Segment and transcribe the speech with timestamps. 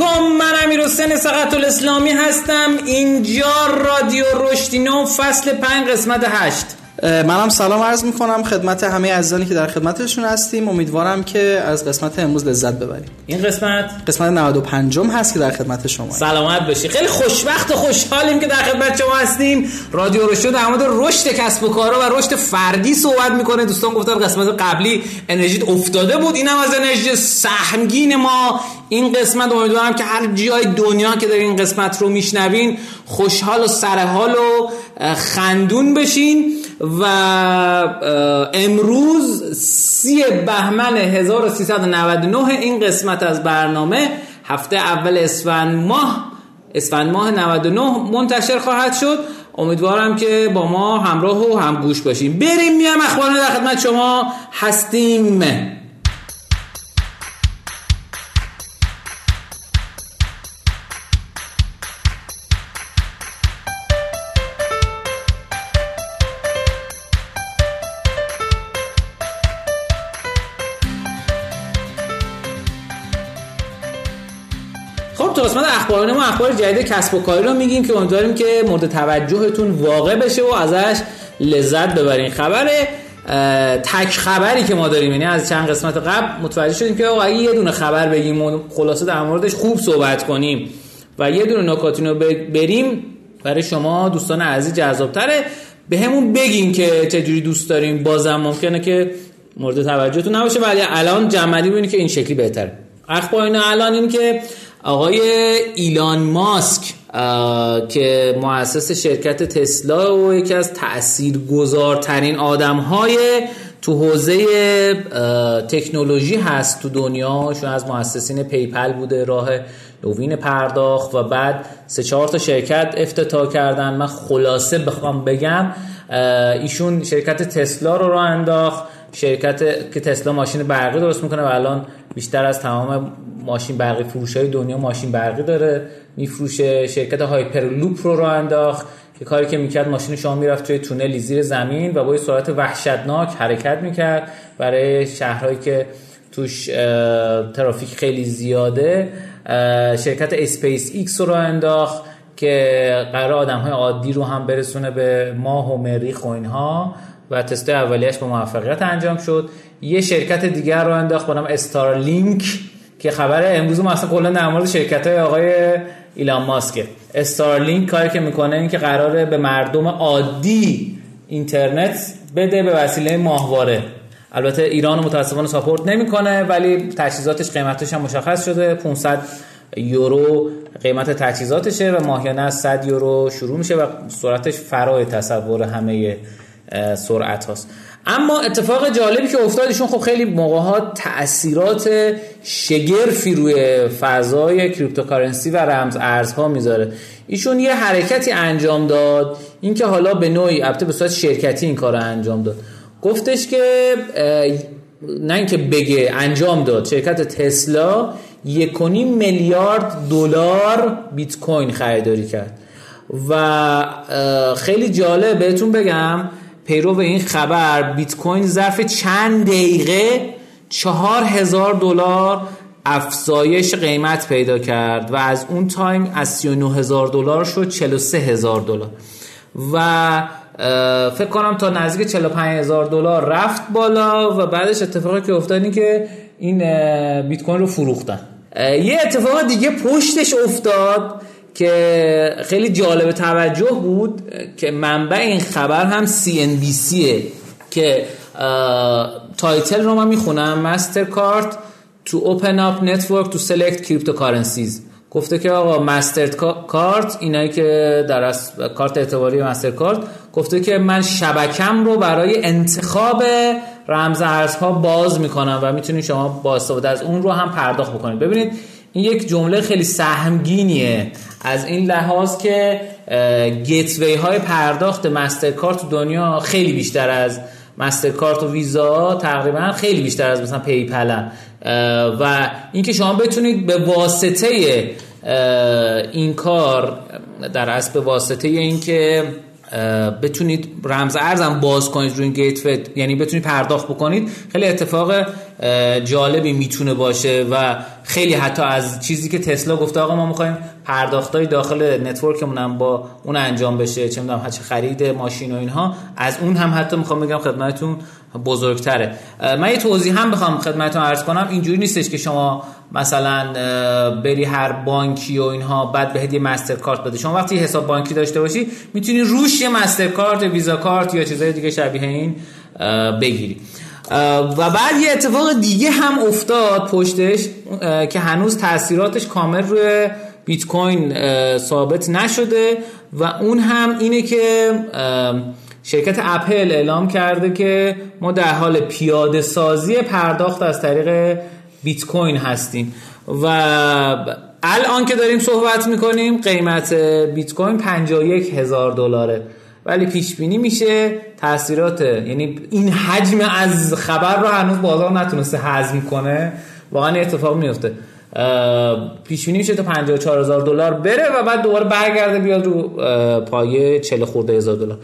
[0.00, 2.78] علیکم من امیر حسین سقط الاسلامی هستم.
[2.84, 6.66] اینجا رادیو رشدینو فصل پنج قسمت هشت.
[7.02, 8.42] منم سلام عرض می‌کنم.
[8.42, 10.68] خدمت همه عزیزانی که در خدمتشون هستیم.
[10.68, 13.10] امیدوارم که از قسمت امروز لذت ببریم.
[13.26, 16.88] این قسمت؟ قسمت 95 م هست که در خدمت شما سلامت باشی.
[16.88, 19.72] خیلی خوشبخت و خوشحالیم که در خدمت شما هستیم.
[19.92, 23.64] رادیو رشد در مورد رشد کسب و کارها و رشد فردی صحبت می‌کنه.
[23.64, 26.36] دوستان گفتن قسمت قبلی انرژی افتاده بود.
[26.36, 28.60] اینم از انرژی سهمگین ما.
[28.88, 33.66] این قسمت امیدوارم که هر جای دنیا که در این قسمت رو میشنوین خوشحال و
[33.66, 34.68] سرحال و
[35.14, 36.56] خندون بشین
[37.00, 37.04] و
[38.54, 44.10] امروز سی بهمن 1399 این قسمت از برنامه
[44.44, 46.32] هفته اول اسفند ماه
[46.74, 47.80] اسفند ماه 99
[48.12, 49.18] منتشر خواهد شد.
[49.58, 52.38] امیدوارم که با ما همراه و همگوش باشیم.
[52.38, 54.32] بریم میام اخبار در خدمت شما.
[54.60, 55.44] هستیم.
[75.90, 80.14] اخبار ما اخبار جدید کسب و کاری رو میگیم که امیدواریم که مورد توجهتون واقع
[80.14, 81.00] بشه و ازش
[81.40, 82.30] لذت ببرین.
[82.30, 82.68] خبر
[83.82, 87.52] تک خبری که ما داریم یعنی از چند قسمت قبل متوجه شدیم که آقا یه
[87.52, 90.70] دونه خبر بگیم و خلاصه در موردش خوب صحبت کنیم
[91.18, 92.14] و یه دونه نکاتی رو
[92.54, 93.04] بریم.
[93.44, 95.44] برای شما دوستان عزیز جذابتره.
[95.88, 98.02] به همون بگیم که چجوری دوست داریم.
[98.02, 99.10] بازم ممکنه که
[99.56, 100.60] مورد توجهتون نباشه.
[100.60, 102.72] ولی الان جمعی ببینید که این شکلی بهتره.
[103.08, 104.40] اخبار الان این که
[104.82, 105.20] آقای
[105.74, 106.94] ایلان ماسک
[107.88, 113.18] که مؤسس شرکت تسلا و یکی از تاثیرگذارترین آدم های
[113.82, 114.46] تو حوزه
[115.68, 117.54] تکنولوژی هست تو دنیا.
[117.60, 119.48] شون از مؤسسین پیپل بوده راه
[120.04, 123.94] نوین پرداخت و بعد سه چهار تا شرکت افتتاح کردن.
[123.94, 125.72] من خلاصه بخوام بگم
[126.60, 128.84] ایشون شرکت تسلا رو راه انداخت.
[129.12, 133.12] شرکت که تسلا ماشین برقی درست می‌کنه و الان بیشتر از تمام
[133.44, 135.86] ماشین برقی فروش های دنیا ماشین برقی داره.
[136.16, 136.86] میفروشه.
[136.86, 138.86] شرکت Hyperloop رو راه انداخت
[139.18, 143.28] که کاری که می‌کرد ماشین شما می‌رفت توی تونلی زیر زمین و با سرعت وحشتناک
[143.38, 144.32] حرکت می‌کرد.
[144.58, 145.86] برای شهرهایی که
[146.32, 146.66] توش
[147.54, 149.08] ترافیک خیلی زیاده
[149.96, 152.02] شرکت اسپیس ایکس رو انداخت
[152.36, 156.94] که قراره آدم های عادی رو هم برسونه به ماه و مریخ و اینها.
[157.30, 159.48] و تست اولیش با موفقیت انجام شد.
[159.82, 162.44] یه شرکت دیگر رو انداخت با نام استارلینک
[162.98, 165.52] که خبر امروز ما اصلا کلا در مورد شرکت های آقای
[166.14, 170.98] ایلان ماسکه استارلینک کاری که می‌کنه این که قراره به مردم عادی
[171.28, 173.82] اینترنت بده به وسیله ماهواره.
[174.32, 178.74] البته ایران متاسفانه ساپورت نمی‌کنه ولی تجهیزاتش قیمتش هم مشخص شده.
[178.74, 179.18] 500
[179.76, 180.50] یورو
[180.82, 186.16] قیمت تجهیزاتشه و ماهیانه از 100 یورو شروع میشه و سرعتش فرای تصور همه
[186.98, 187.68] سرعت هاست.
[188.06, 191.90] اما اتفاق جالبی که افتادشون خب خیلی موقع ها تاثیرات
[192.42, 196.92] شگرفی روی فضای cryptocurrency و رمز ارزها می‌ذاره.
[197.26, 201.96] ایشون یه حرکتی انجام داد اینکه حالا به نوعی البته به صورت شرکتی این کار
[201.96, 202.56] انجام داد.
[203.02, 203.94] گفتش که
[205.20, 206.86] نه اینکه بگه انجام داد.
[206.86, 208.08] شرکت تسلا
[208.44, 212.58] یک میلیارد دلار بیت کوین خریداری کرد.
[213.28, 213.84] و
[214.56, 216.30] خیلی جالب بهتون بگم
[216.70, 220.34] پیرو این خبر بیت کوین ظرف چند دقیقه
[220.68, 222.40] چهار هزار دلار
[222.86, 228.60] افزایش قیمت پیدا کرد و از اون تایم از 39 هزار دلار شد 43 هزار
[228.60, 228.90] دلار.
[229.72, 230.28] و
[231.10, 236.08] فکر کنم تا نزدیک 45 هزار دلار رفت بالا و بعدش اتفاقی که افتاد که
[236.38, 236.58] این
[237.28, 238.20] بیت کوین رو فروختن.
[238.56, 241.22] یه اتفاق دیگه پشتش افتاد.
[241.54, 244.22] که خیلی جالب توجه بود
[244.56, 246.94] که منبع این خبر هم CNBC
[247.70, 248.04] که
[249.36, 251.58] title رو من می‌خونم Mastercard
[252.04, 256.26] to open up network to select cryptocurrencies گفته که آقا مستر
[256.66, 259.98] کارت اینایی که در از کارت اعتباری مستر کارت
[260.32, 263.22] گفته که من شبکم رو برای انتخاب
[263.88, 268.18] رمز ارزها باز می‌کنم و می‌تونید شما با استفاده از اون رو هم پرداخت بکنید.
[268.18, 268.52] ببینید
[268.92, 271.12] این یک جمله خیلی سهمگینیه.
[271.40, 272.80] از این لحاظ که
[273.64, 277.40] gateway های پرداخت مسترکارت تو دنیا خیلی بیشتر از
[277.78, 281.32] مسترکارت و ویزا تقریبا خیلی بیشتر از مثلا PayPal
[282.20, 284.46] و اینکه شما بتونید به واسطه
[286.12, 286.98] این کار
[287.52, 289.24] در اصل به واسطه اینکه
[290.22, 295.12] بتونید رمز ارزم باز کنید روی این gate یعنی بتونید پرداخت بکنید خیلی اتفاق
[296.04, 300.58] جالبی می‌تونه باشه و خیلی حتی از چیزی که تسلا گفته آقا ما می‌خوایم
[300.90, 305.58] پرداختای داخل network مون هم با اون انجام بشه چه می‌دونم چه خرید ماشین و
[305.58, 307.96] اینها از اون هم حتی می‌خوام بگم خدمتتون
[308.44, 309.14] بزرگتره.
[309.42, 311.48] من یه توضیح هم بخوام خدمتتون عرض کنم.
[311.50, 313.52] اینجوری نیستش که شما مثلا
[314.24, 317.18] بری هر بانکی و اینها بعد بهت یه مسترکارت بده.
[317.18, 321.52] شما وقتی حساب بانکی داشته باشی می‌تونی روش یه مستر کارت ویزا کارت یا چیزای
[321.52, 322.36] دیگه شبیه این
[323.20, 323.60] بگیری.
[324.56, 327.44] و بعد یه اتفاق دیگه هم افتاد پشتش
[328.10, 330.08] که هنوز تاثیراتش کامل روی
[330.50, 331.14] بیت کوین
[331.58, 332.78] ثابت نشده
[333.12, 334.70] و اون هم اینه که
[335.82, 341.38] شرکت اپل اعلام کرده که ما در حال پیاده سازی پرداخت از طریق
[341.82, 342.94] بیت کوین هستیم.
[343.28, 343.46] و
[344.62, 346.94] الان که داریم صحبت می‌کنیم قیمت
[347.34, 349.42] بیت کوین 51 هزار دلاره.
[349.86, 356.00] ولی پیش بینی میشه تاثیرات یعنی این حجم از خبر رو هنوز بازار نتونسته هضم
[356.00, 356.52] کنه.
[356.92, 357.92] واقعا اتفاق میفته
[359.24, 362.88] پیش میشه تا 54000 دلار بره و بعد دوباره برگرده بیاد رو
[363.40, 364.98] پایه 40 خورده هزار دلار.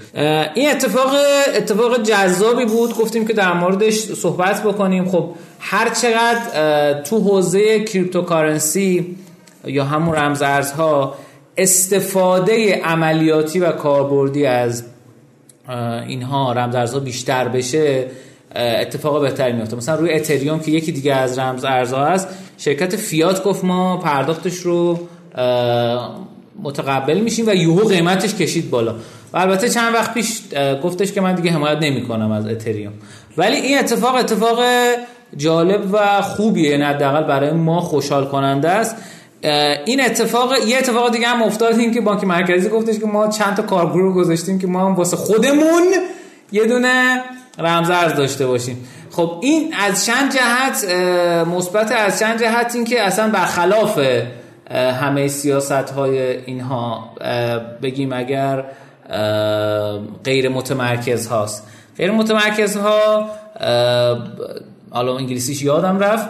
[0.55, 1.15] این اتفاق
[1.57, 2.95] اتفاق جذابی بود.
[2.95, 5.09] گفتیم که در موردش صحبت بکنیم.
[5.09, 5.31] خب
[5.61, 9.17] هر چقدر تو حوزه cryptocurrency
[9.65, 11.15] یا همون رمز ارزها
[11.57, 14.85] استفاده عملیاتی و کاربردی از
[16.07, 18.07] اینها رمز ارزها بیشتر بشه
[18.57, 19.77] اتفاق بهتری میفته.
[19.77, 24.57] مثلا روی اتریوم که یکی دیگه از رمز ارزها هست شرکت فیات گفت ما پرداختش
[24.57, 24.99] رو
[26.63, 28.95] متقبل میشیم و یوهو قیمتش کشید بالا.
[29.33, 30.41] و البته چند وقت پیش
[30.85, 32.93] گفتش که من دیگه حمایت نمی‌کنم از اتریوم.
[33.37, 34.59] ولی این اتفاق اتفاق
[35.37, 36.71] جالب و خوبیه.
[36.71, 38.97] یعنی حداقل برای ما خوشحال کننده است
[39.87, 43.57] این اتفاق یه اتفاق دیگه هم افتاد این که بانک مرکزی گفتش که ما چند
[43.57, 45.85] تا کارگروه گذاشتیم که ما هم واسه خودمون
[46.53, 47.21] یه دونه
[47.59, 48.89] رمزارز داشته باشیم.
[49.11, 50.85] خب این از چند جهت
[51.47, 54.01] مثبت از چند جهت این که اصلا برخلاف
[54.71, 57.11] همه سیاست های اینها
[57.83, 58.65] بگیم اگر
[60.25, 61.67] غیر متمرکز هاست.
[61.99, 63.31] غیر متمرکز ها
[64.91, 66.29] حالا انگلیسیش یادم رفت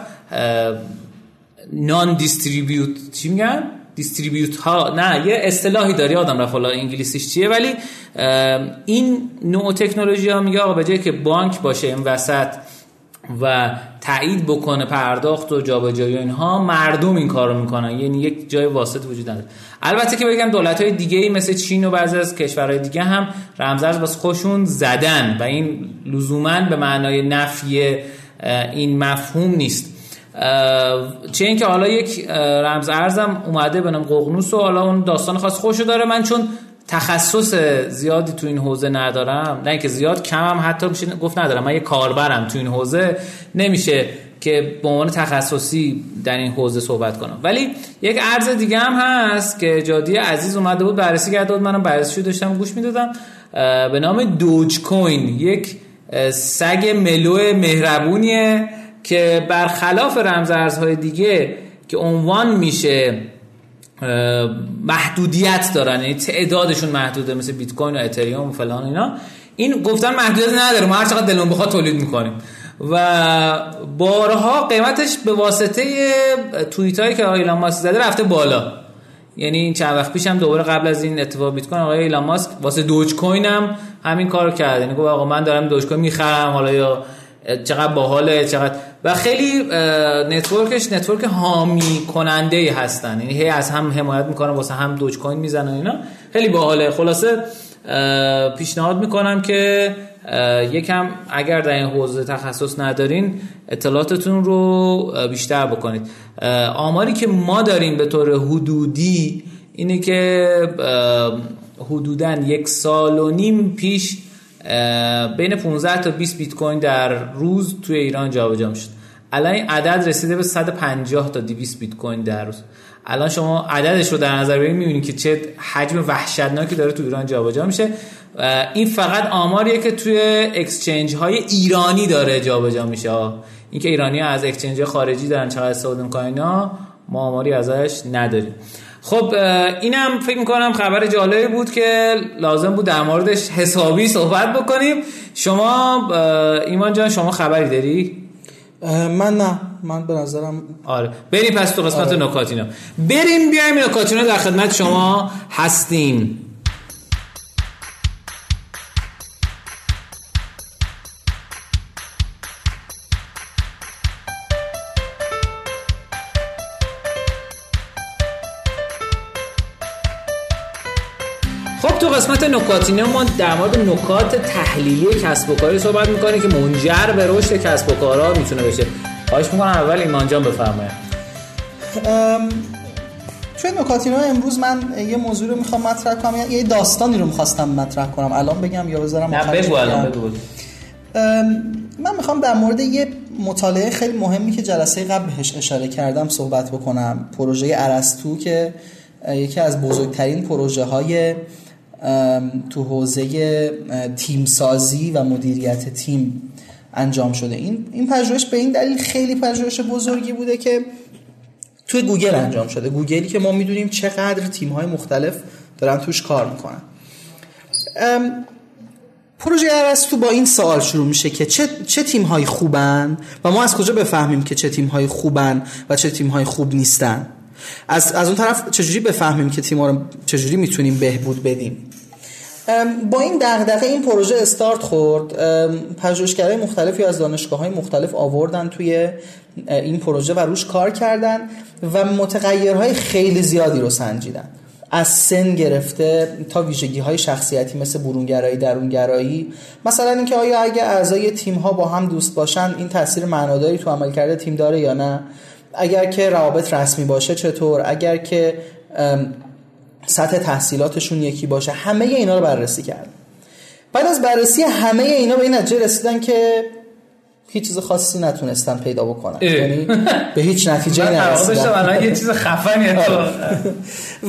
[1.73, 3.63] نان دیستریبیوت چی میگن؟
[3.97, 7.73] دیستریبیوت ها نه یه اصطلاحی داره یادم رفت حالا انگلیسیش چیه؟ ولی
[8.85, 12.47] این نوع تکنولوژی ها میگه آقا به جای که بانک باشه این وسط
[13.41, 17.99] و تایید بکنه پرداخت و جابجایی اینها مردم این کارو می‌کنن.
[17.99, 19.45] یعنی یک جای واسط وجود نداره.
[19.81, 23.27] البته که بگم دولت های دیگه مثل چین و بعضی از کشورهای دیگه هم
[23.59, 27.97] رمزارز باز خوشون زدن و این لزوما به معنای نفی
[28.73, 29.96] این مفهوم نیست.
[31.31, 32.29] چه اینکه حالا یک
[32.63, 36.05] رمز ارزم اومده به نام ققنوس و حالا اون داستان خاص خوشو داره.
[36.05, 36.47] من چون
[36.87, 37.55] تخصص
[37.89, 41.63] زیادی تو این حوزه ندارم نه اینکه زیاد کمم حتی میشه گفت ندارم.
[41.63, 43.17] من یه کاربرم تو این حوزه.
[43.55, 44.05] نمیشه
[44.41, 47.39] که به عنوان تخصصی در این حوزه صحبت کنم.
[47.43, 47.69] ولی
[48.01, 51.61] یک ارز دیگه هم هست که جادی عزیز اومده بود بررسی کرده بود.
[51.61, 53.11] منم بررسی داشتم گوش می‌دادم.
[53.91, 55.75] به نام دوج کوین یک
[56.31, 58.69] سگ ملو مهربونیه.
[59.07, 61.57] که برخلاف رمزارزهای دیگه
[61.87, 63.21] که عنوان میشه
[64.83, 69.13] محدودیت دارن یعنی تعدادشون محدوده مثل بیت کوین و اتریوم و فلان اینا.
[69.55, 72.33] این گفتن محدودیت نداره ما هر چقدر دلمون بخواد تولید می‌کنیم.
[72.91, 75.83] و بارها قیمتش به واسطه
[76.71, 78.73] توییت هایی که ایلان ماسک زده رفته بالا.
[79.37, 82.51] یعنی چند وقت پیش هم دوباره قبل از این اتفاق بیت کوین آقای ایلان ماسک
[82.61, 84.81] واسه دوج کوین هم همین کارو کرد.
[84.81, 87.03] یعنی گفت آقا من دارم دوج کوین می‌خرم حالا یا
[87.63, 89.63] چقدر باحاله چقدر و خیلی
[90.35, 93.19] network ش network حامی کننده هستن.
[93.21, 95.93] یعنی هی از هم حمایت می‌کنن واسه هم دوج کوین می‌زنن اینا.
[96.33, 96.91] خیلی باحاله.
[96.91, 97.43] خلاصه
[98.57, 99.95] پیشنهاد می‌کنم که
[100.71, 106.01] یکم اگر در این حوزه تخصص ندارین اطلاعاتتون رو بیشتر بکنید.
[106.75, 110.49] آماری که ما داریم به طور حدودی اینه که
[111.89, 114.17] حدودا یک سال و نیم پیش
[115.37, 118.89] بین 15 تا 20 بیت کوین در روز توی ایران جابجا می‌شد.
[119.31, 122.63] الان این عدد رسیده به 150 تا 200 بیت کوین در روز.
[123.05, 125.41] الان شما عددش رو در نظر بگیرید می‌بینید که چه
[125.73, 127.89] حجم وحشتناکی داره تو ایران جابجا میشه.
[128.73, 130.19] این فقط آماریه که توی
[130.55, 133.11] اکسچنج های ایرانی داره جابجا میشه.
[133.71, 136.39] اینکه ایرانی ها از اکسچنج خارجی دارن چقدر استفاده می‌کنن
[137.09, 138.55] ما آماری ازش نداریم.
[139.09, 139.33] خب
[139.81, 144.95] اینم فکر می‌کنم خبر جالبی بود که لازم بود در موردش حسابی صحبت بکنیم.
[145.33, 146.07] شما
[146.67, 148.23] ایمان جان شما خبری داری؟
[149.09, 149.59] من نه.
[149.83, 151.09] من به نظرم آره.
[151.31, 152.17] بریم پس تو قسمت آره.
[152.17, 152.65] نکاتینا
[152.97, 156.46] بریم بیایم نکاتینا در خدمت شما هستیم.
[172.57, 177.57] نکاتینه ما در مورد نکات تحلیلی کسب و کاری صحبت می‌کنه که منجر به رشد
[177.57, 178.85] کسب و کارها می‌تونه بشه.
[179.29, 180.91] خواهش می‌کنم اول ایمان جان بفرمایید.
[183.61, 188.11] توی نکاتینه امروز من یه موضوع رو می‌خوام مطرح کنم یه داستانی رو می‌خواستم مطرح
[188.11, 188.31] کنم.
[188.31, 190.29] الان بگم یا بذارم نه بگو الان بگو.
[191.99, 193.07] من می‌خوام در مورد یه
[193.39, 197.29] مطالعه خیلی مهمی که جلسه قبل بهش اشاره کردم صحبت بکنم.
[197.37, 198.73] پروژه ارسطو که
[199.29, 201.35] یکی از بزرگترین پروژه های
[202.69, 203.71] تو حوزه
[204.15, 206.41] تیم سازی و مدیریت تیم
[206.93, 207.55] انجام شده.
[207.55, 210.85] این این پژوهش به این دلیل خیلی پژوهش بزرگی بوده که
[211.87, 212.89] توی گوگل انجام شده.
[212.89, 215.35] گوگلی که ما می‌دونیم چقدر تیم های مختلف
[215.77, 216.81] دارن توش کار می‌کنن.
[219.39, 223.63] پروژه ارسطو با این سوال شروع میشه که چه, چه تیم های خوبن و ما
[223.63, 227.27] از کجا بفهمیم که چه تیم های خوبن و چه تیم های خوب نیستن؟
[227.87, 231.89] از, از اون طرف چجوری بفهمیم که تیم ها رو چجوری می‌تونیم بهبود بدیم؟
[233.11, 235.33] با این دغدغه این پروژه استارت خورد.
[235.95, 239.09] پژوهشگرای مختلفی از دانشگاه های مختلف آوردن توی
[239.67, 241.39] این پروژه و روش کار کردن
[241.93, 244.49] و متغیرهای خیلی زیادی رو سنجیدن.
[244.91, 249.53] از سن گرفته تا ویژگی های شخصیتی مثل برونگرایی درونگرایی.
[249.85, 253.89] مثلا اینکه آیا اگه اعضای تیم ها با هم دوست باشن این تاثیر معناداری تو
[253.89, 255.19] عمل کرده تیم داره یا نه؟
[255.77, 258.57] اگر که روابط رسمی باشه چطور؟ اگر که
[260.05, 263.09] سطح تحصیلاتشون یکی باشه همه اینا رو بررسی کرد
[263.93, 266.65] بعد از بررسی همه اینا به این نتیجه رسیدن که
[267.49, 269.37] هیچ چیز خاصی نتونستن پیدا بکنن.
[269.41, 269.85] یعنی
[270.35, 272.03] به هیچ نتیجه نرسیدن.
[272.03, 273.31] یه چیز خفنی آره.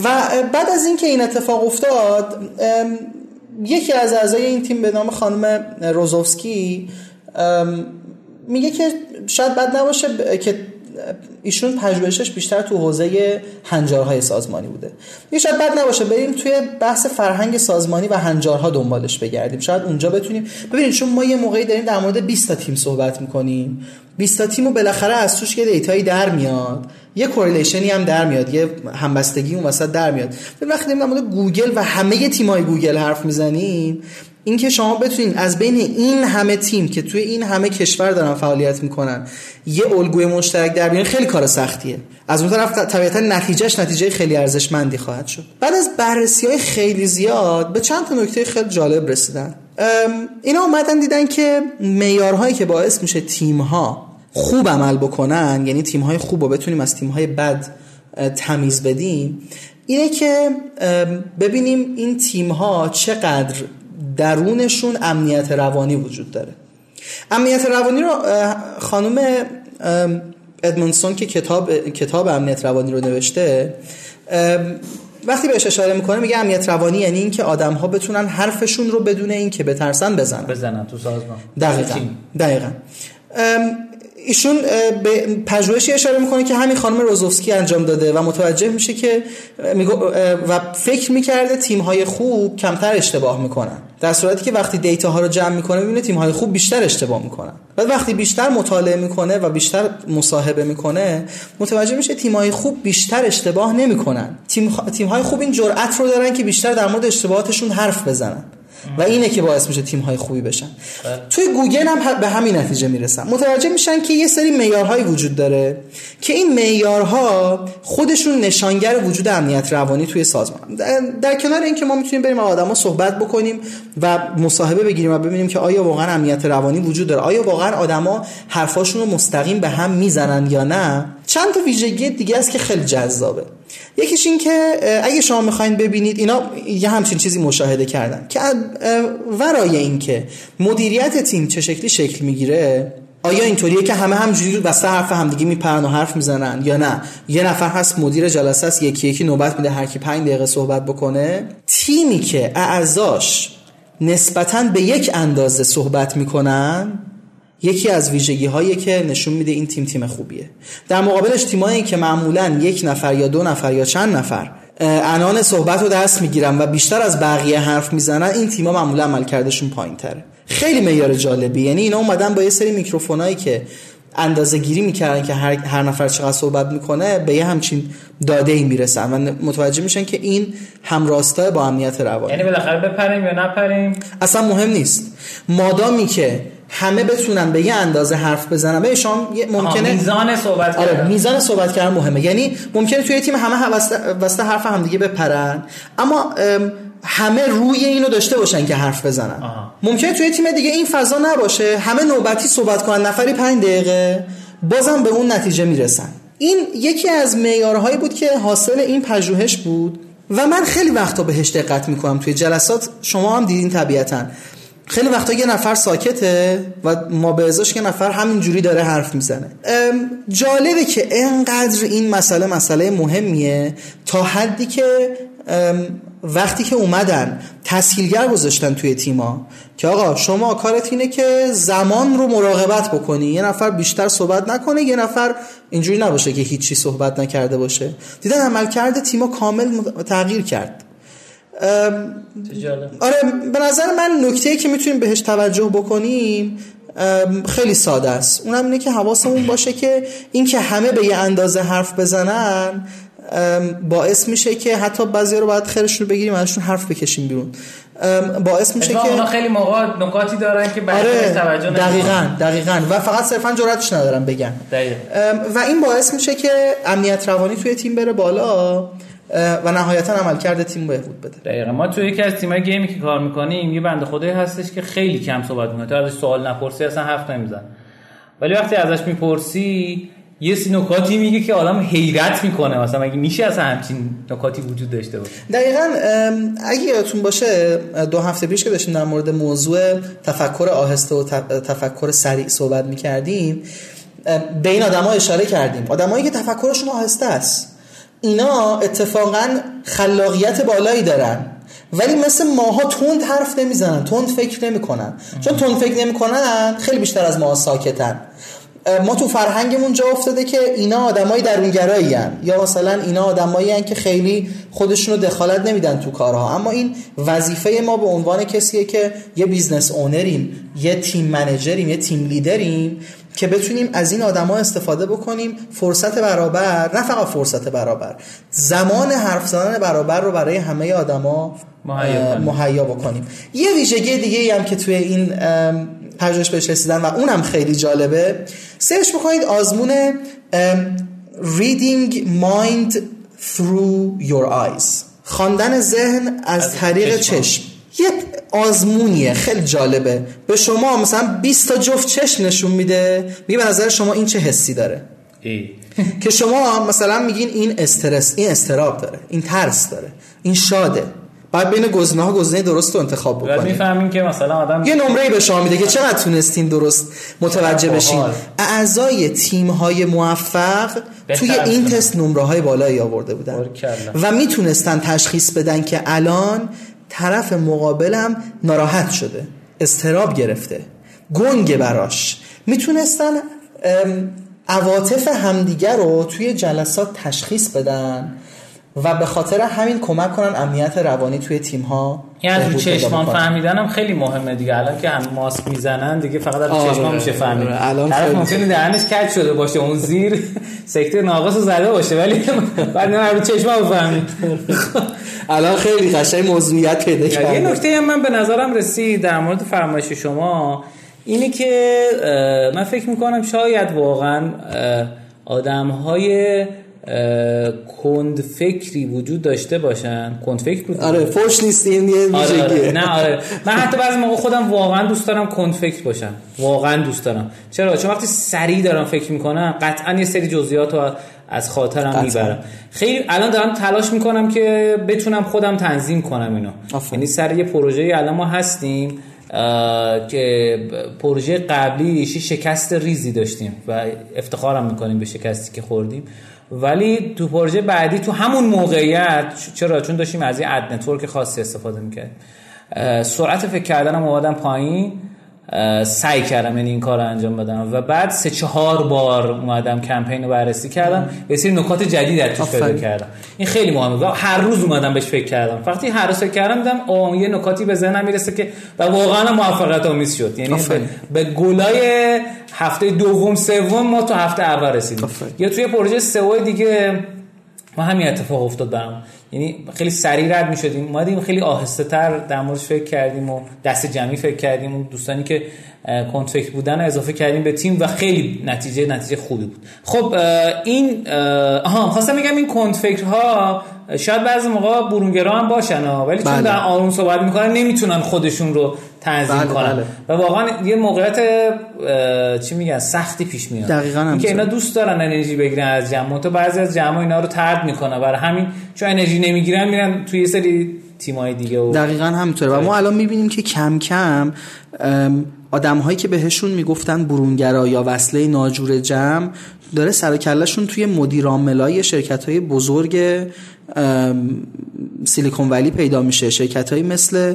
[0.04, 0.08] و
[0.52, 2.50] بعد از اینکه این اتفاق افتاد
[3.64, 6.88] یکی از اعضای این تیم به نام خانم روزوفسکی
[8.48, 8.90] میگه که
[9.26, 10.54] شاید بد نباشه که
[11.42, 14.92] ایشون پژوهشش بیشتر تو حوزه هنجارهای سازمانی بوده.
[15.32, 19.60] یه شاید بد نباشه بریم توی بحث فرهنگ سازمانی و هنجارها دنبالش بگردیم.
[19.60, 23.20] شاید اونجا بتونیم ببینید چون ما یه موقعی داریم در مورد 20 تا تیم صحبت
[23.20, 23.86] می‌کنیم.
[24.16, 26.86] 20 تا تیم و بالاخره از توش یه data یی در میاد.
[27.16, 28.54] یه correlation ی هم در میاد.
[28.54, 30.34] یه همبستگی اون وسط در میاد.
[30.62, 34.02] وقتی در مورد گوگل و همه تیمای گوگل حرف می‌زنیم
[34.48, 38.82] اینکه شما بتونین از بین این همه تیم که توی این همه کشور دارن فعالیت
[38.82, 39.26] می‌کنن
[39.66, 41.98] یه الگوی مشترک در بیارین خیلی کار سختیه.
[42.28, 45.44] از اون طرف طبیعتا نتیجهش نتیجه خیلی ارزشمندی خواهد شد.
[45.60, 49.54] بعد از بررسی های خیلی زیاد به چند تا نکته خیلی جالب رسیدن.
[50.42, 56.00] اینا اومدن دیدن که معیارهایی که باعث میشه تیم ها خوب عمل بکنن یعنی تیم
[56.00, 57.66] های خوب رو بتونیم از تیم های بد
[58.36, 59.42] تمیز بدیم
[59.86, 60.50] اینه که
[61.40, 63.54] ببینیم این تیم ها چقدر
[64.16, 66.52] درونشون امنیت روانی وجود داره.
[67.30, 68.10] امنیت روانی رو
[68.78, 69.18] خانم
[70.62, 73.74] ادمونسون که کتاب کتاب امنیت روانی رو نوشته
[75.26, 79.30] وقتی بهش اشاره می‌کنه میگه امنیت روانی یعنی اینکه آدم ها بتونن حرفشون رو بدون
[79.30, 80.46] اینکه بترسن بزنن.
[80.46, 81.38] بزنن تو سازمان.
[81.60, 82.00] دقیقا.
[82.38, 82.70] دقیقا.
[84.26, 84.56] ایشون
[85.02, 89.22] به پژوهشی اشاره می‌کنه که همین خانم روزوفسکی انجام داده و متوجه میشه که
[90.48, 93.78] و فکر می‌کرده تیم های خوب کمتر اشتباه می‌کنن.
[94.00, 97.22] در صورتی که وقتی دیتا ها رو جمع می‌کنه می‌بینه تیم های خوب بیشتر اشتباه
[97.22, 97.52] می‌کنن.
[97.76, 101.24] بعد وقتی بیشتر مطالعه می‌کنه و بیشتر مصاحبه می‌کنه
[101.60, 104.38] متوجه میشه تیم های خوب بیشتر اشتباه نمی‌کنن.
[104.92, 108.44] تیم های خوب این جرأت رو دارن که بیشتر در مورد اشتباهاتشون حرف بزنن.
[108.98, 110.68] و اینه که باعث میشه تیم های خوبی بشن.
[111.30, 115.76] توی گوگل هم به همین نتیجه می‌رسن متوجه میشن که یه سری معیارهایی وجود داره
[116.20, 120.74] که این معیارها خودشون نشانگر وجود امنیت روانی توی سازمان
[121.22, 123.60] در, کنار اینکه ما می‌تونیم بریم آدما صحبت بکنیم
[124.02, 128.26] و مصاحبه بگیریم و ببینیم که آیا واقعا امنیت روانی وجود داره آیا واقعا آدما
[128.48, 132.84] حرفاشون رو مستقیم به هم می‌زنن یا نه چند تا ویژگی دیگه است که خیلی
[132.84, 133.42] جذابه.
[133.96, 138.40] یکیش این که اگه شما می‌خواین ببینید اینا یه همچین چیزی مشاهده کردن که
[139.38, 140.28] ورای این که
[140.60, 145.84] مدیریت تیم چه شکلی شکل می‌گیره آیا اینطوریه که همه همجوری وسط حرف همدیگه میپرن
[145.84, 149.70] و حرف می‌زنن یا نه؟ یه نفر هست مدیر جلسه است یکی یکی نوبت میده
[149.70, 151.48] هر کی 5 دقیقه صحبت بکنه.
[151.66, 153.50] تیمی که اعضاش
[154.00, 156.92] نسبتا به یک اندازه صحبت می‌کنن
[157.62, 160.50] یکی از ویژگی هایی که نشون میده این تیم تیم خوبیه.
[160.88, 164.50] در مقابلش تیمایی که معمولا یک نفر یا دو نفر یا چند نفر
[164.80, 169.24] انان صحبت رو دست می‌گیرن و بیشتر از بقیه حرف می‌زنن این تیما معمولا عمل
[169.24, 171.62] کردشون پایین تره خیلی معیار جالبی.
[171.62, 173.62] یعنی اینا اومدن با یه سری میکروفونایی که
[174.16, 177.84] اندازه گیری می‌کردن که هر, هر نفر چقدر صحبت می‌کنه به یه همچین
[178.26, 182.32] داده ای می‌رسن و متوجه میشن که این همراستا با امنیت روانی.
[182.32, 185.12] یعنی بالاخره بپریم یا نپریم؟ اصلا مهم نیست.
[185.48, 188.82] مادامی که همه بتونن به یه اندازه حرف بزنن.
[188.82, 191.06] به شما ممکنه میزان صحبت آره، کردن.
[191.06, 192.24] میزان صحبت کردن مهمه.
[192.24, 193.76] یعنی ممکنه توی تیم همه
[194.20, 195.62] وسط حرف همدیگه بپرن
[195.98, 196.34] اما
[197.04, 199.42] همه روی اینو داشته باشن که حرف بزنن.
[199.82, 204.26] ممکنه توی تیم دیگه این فضا نباشه همه نوبتی صحبت کنن نفری پنج دقیقه
[204.62, 206.08] بازم به اون نتیجه می‌رسن.
[206.38, 211.50] این یکی از معیارهایی بود که حاصل این پژوهش بود و من خیلی وقتا بهش
[211.50, 212.88] دقت می‌کنم توی جلسات.
[213.02, 214.22] شما هم دیدین طبیعتا.
[214.88, 219.50] خیلی وقتا یه نفر ساکته و ما به ازاش یه نفر همینجوری داره حرف می‌زنه.
[220.28, 223.74] جالبه که انقدر این مسئله مسئله مهمیه
[224.06, 225.16] تا حدی که
[226.22, 232.26] وقتی که اومدن تسهیلگر گذاشتن توی تیما که آقا شما کارت اینه که زمان رو
[232.26, 235.34] مراقبت بکنی یه نفر بیشتر صحبت نکنه یه نفر
[235.70, 237.94] اینجوری نباشه که هیچی صحبت نکرده باشه.
[238.20, 240.84] دیدن عمل کرده تیما کامل تغییر کرد.
[243.00, 243.16] آره
[243.52, 246.58] به نظر من نکته که می‌تونیم بهش توجه بکنیم
[247.48, 248.42] خیلی ساده است.
[248.44, 252.86] اونم اینه که حواسمون باشه که این که همه به یه اندازه حرف بزنن
[253.88, 257.52] باعث میشه که حتی بعضی رو باید خیرشون رو بگیریم ازشون حرف بکشیم بیرون.
[258.44, 262.80] باعث میشه که اونا خیلی موقع نکاتی دارن که آره توجه دقیقاً دقیقاً.
[262.90, 264.52] و فقط صرفا جرأتش ندارن بگن
[265.54, 268.90] و این باعث میشه که امنیت روانی توی تیم بره بالا.
[269.34, 271.36] و نهایتا عمل کرده تیم بهبود بده.
[271.44, 271.72] دقیقا.
[271.72, 275.18] ما توی یکی از تیمای گیمی که کار می‌کنیم یه بنده خدایی هستش که خیلی
[275.18, 275.86] کم صحبت می‌کنه.
[275.86, 277.62] تو ازش سوال نپرسی اصلا حرف نمیزن
[278.40, 280.08] ولی وقتی ازش می‌پرسی
[280.40, 282.78] یه سی نکاتی میگه که آدم حیرت می‌کنه.
[282.78, 285.88] مثلا اگه میشه اصلا همچین نکاتی وجود داشته باشه؟ دقیقا
[286.64, 287.76] اگه یادتون باشه
[288.10, 291.22] دو هفته پیش که داشتیم در مورد موضوع تفکر آهسته و
[291.60, 293.62] تفکر سریع صحبت می‌کردیم
[294.62, 295.86] به این آدما اشاره کردیم.
[295.88, 297.77] آدمایی که تفکرشون آهسته است.
[298.20, 301.46] اینا اتفاقا خلاقیت بالایی دارن.
[301.92, 305.12] ولی مثل ماها تند حرف نمی‌زنن تند فکر نمی‌کنن.
[305.40, 308.20] چون تند فکر نمی‌کنن خیلی بیشتر از ماها ساکتن.
[309.04, 314.50] ما تو فرهنگمون جا افتاده که اینا آدمای درونگرایی یا مثلا اینا آدمایی که خیلی
[314.70, 316.54] خودشونو دخالت نمیدن تو کارها.
[316.54, 321.74] اما این وظیفه ما به عنوان کسیه که یه business owner یم یه team manager
[321.74, 323.00] یم یه team leader یم
[323.36, 328.16] که بتونیم از این آدما استفاده بکنیم فرصت برابر نه فقط فرصت برابر
[328.50, 331.56] زمان حرف زدن برابر رو برای همه آدما
[332.44, 333.26] مهیا بکنیم.
[333.54, 335.32] یه ویژگی دیگه هم که توی این
[336.18, 338.44] پژوهش بهش رسیدن و اونم خیلی جالبه
[338.78, 339.92] سرچ بکنید آزمون
[341.58, 342.12] reading
[342.42, 342.92] mind
[343.56, 344.84] through your eyes.
[345.24, 347.62] خواندن ذهن از طریق چشم.
[347.98, 348.10] یه
[348.52, 349.34] آزمونیه.
[349.34, 350.22] خیلی جالبه.
[350.46, 353.34] به شما مثلا 20 تا جفت چشم نشون میده.
[353.48, 355.02] میگه به نظر شما این چه حسی داره.
[356.22, 359.18] که شما مثلا میگین این استرس این استراب داره.
[359.28, 360.08] این ترس داره.
[360.42, 361.02] این شاده.
[361.52, 365.30] بعد بین گزینه ها گزینه درست رو انتخاب بکنید می‌فهمین که مثلا آدم یه نمره
[365.30, 368.24] به شما میده که چقدر تونستین درست متوجه بشین.
[368.58, 370.90] اعضای تیم های موفق
[371.34, 373.70] توی این تست نمره های بالایی آورده بودن.
[374.22, 376.68] و می‌تونستن تشخیص بدن که الان
[377.08, 379.46] طرف مقابلم ناراحت شده
[379.80, 380.80] استراب گرفته
[381.34, 382.40] گنگ براش.
[382.66, 383.30] می‌تونستن
[384.68, 388.36] عواطف همدیگر رو توی جلسات تشخیص بدن.
[389.04, 393.88] و به خاطر همین کمک کنن امنیت روانی توی تیم ها یعنی از چشمان فهمیدنم
[393.88, 394.76] خیلی مهمه دیگه.
[394.76, 397.68] الان که هم ماسک می‌زنن دیگه فقط از آره، چشمان میشه فهمید.
[397.68, 400.42] آره، الان طرف ممکنه دهنش کج شده باشه اون زیر
[400.86, 402.34] سکته ناقص زده باشه ولی
[402.94, 404.30] بعد نه رو چشمان بفهمید
[405.50, 409.58] الان خیلی قشنگ موضوعیت پیدا کرده یه نکته هم من به نظرم رسید در مورد
[409.58, 410.84] فرمایش شما
[411.24, 412.02] اینه که
[412.74, 414.50] من فکر می‌کنم شاید واقعا
[415.44, 416.66] آدم های
[418.02, 422.92] کند فکری وجود داشته باشن؟ کند فکر بود آره فوش نیست این یه آره, آره.
[422.92, 423.38] نه آره.
[423.66, 426.34] من حتی بعضی موقع خودم واقعا دوست دارم کند فکر باشم.
[426.58, 427.50] واقعا دوست دارم.
[427.70, 431.10] چرا؟ چون وقتی سریع دارم فکر می‌کنم قطعا یه سری جزئیات رو
[431.48, 432.58] از خاطرم می‌برم.
[432.90, 436.70] خیلی الان دارم تلاش می‌کنم که بتونم خودم تنظیم کنم اینو.
[437.12, 439.18] یعنی سر یه پروژه الان ما هستیم
[440.28, 440.78] که
[441.18, 444.04] پروژه قبلی شکست ریزی داشتیم و
[444.36, 446.24] افتخارم می‌کنیم به شکستی که خوردیم.
[446.72, 451.60] ولی تو پروژه بعدی تو همون موقعیت چرا؟ چون داشتیم از یه ad network خاصی
[451.60, 452.30] استفاده می‌کرد
[453.22, 455.12] سرعت فکر کردنم اومدم پایین.
[456.04, 457.88] سعی کردم یعنی این کار رو انجام بدم.
[457.92, 461.28] و بعد سه چهار بار اومدم کمپین رو بررسی کردم.
[461.48, 463.26] یه سری نکات جدید در توش پیدا کردم.
[463.56, 464.14] این خیلی مهمه.
[464.14, 465.82] و هر روز اومدم بهش فکر کردم.
[465.86, 469.52] وقتی هر روز فکر کردم دیدم اوه یه نکاتی به ذهنم می‌رسه که و واقعا
[469.52, 470.58] موفقیت آمیز شد.
[470.58, 470.76] یعنی
[471.32, 472.40] به گلای
[472.72, 475.28] هفته دوم سوم ما تو هفته اول رسیدیم.
[475.58, 477.18] یا توی پروژه سئو دیگه
[477.96, 479.22] ما همین اتفاق افتاد برام.
[479.52, 484.06] یعنی خیلی سریع رد می‌شدیم اومدیم خیلی آهسته تر در موردش فکر کردیم و دست
[484.06, 485.62] جمعی فکر کردیم اون دوستانی که
[486.32, 490.34] کنت فکر بودن اضافه کردیم به تیم و خیلی نتیجه نتیجه خوبی بود خب
[490.84, 491.28] این
[491.84, 493.82] آها خواستم میگم این کنت فکرها
[494.16, 496.62] شاید بعضی موقع برونگرا هم باشن ها ولی چون بله.
[496.62, 498.96] در آروم صحبت می‌کنن نمی‌تونن خودشون رو
[499.28, 499.92] تنظیم بله، کنن.
[499.92, 500.04] بله.
[500.28, 501.38] و واقعا یه موقعیت
[502.60, 503.88] چی میگن سختی پیش میاد.
[503.88, 504.50] دقیقاً اینکه همینطور.
[504.50, 506.38] اینا دوست دارن انرژی بگیرن از جمع.
[506.38, 510.40] تو بعضی از جمع اینا رو ترد می‌کنه برای همین چون انرژی نمی‌گیرن میرن توی
[510.40, 512.70] یه سری تیمای دیگه و دقیقا همینطوره.
[512.70, 514.52] و ما الان می‌بینیم که کم کم
[515.70, 519.48] آدم هایی که بهشون می‌گفتن برونگرا یا وصله ناجور جمع
[519.96, 523.16] داره سر و کله‌شون توی مدیرعاملای شرکت های بزرگ
[525.24, 526.50] سیلیکون ولی پیدا میشه.
[526.50, 527.54] شرکت هایی مثل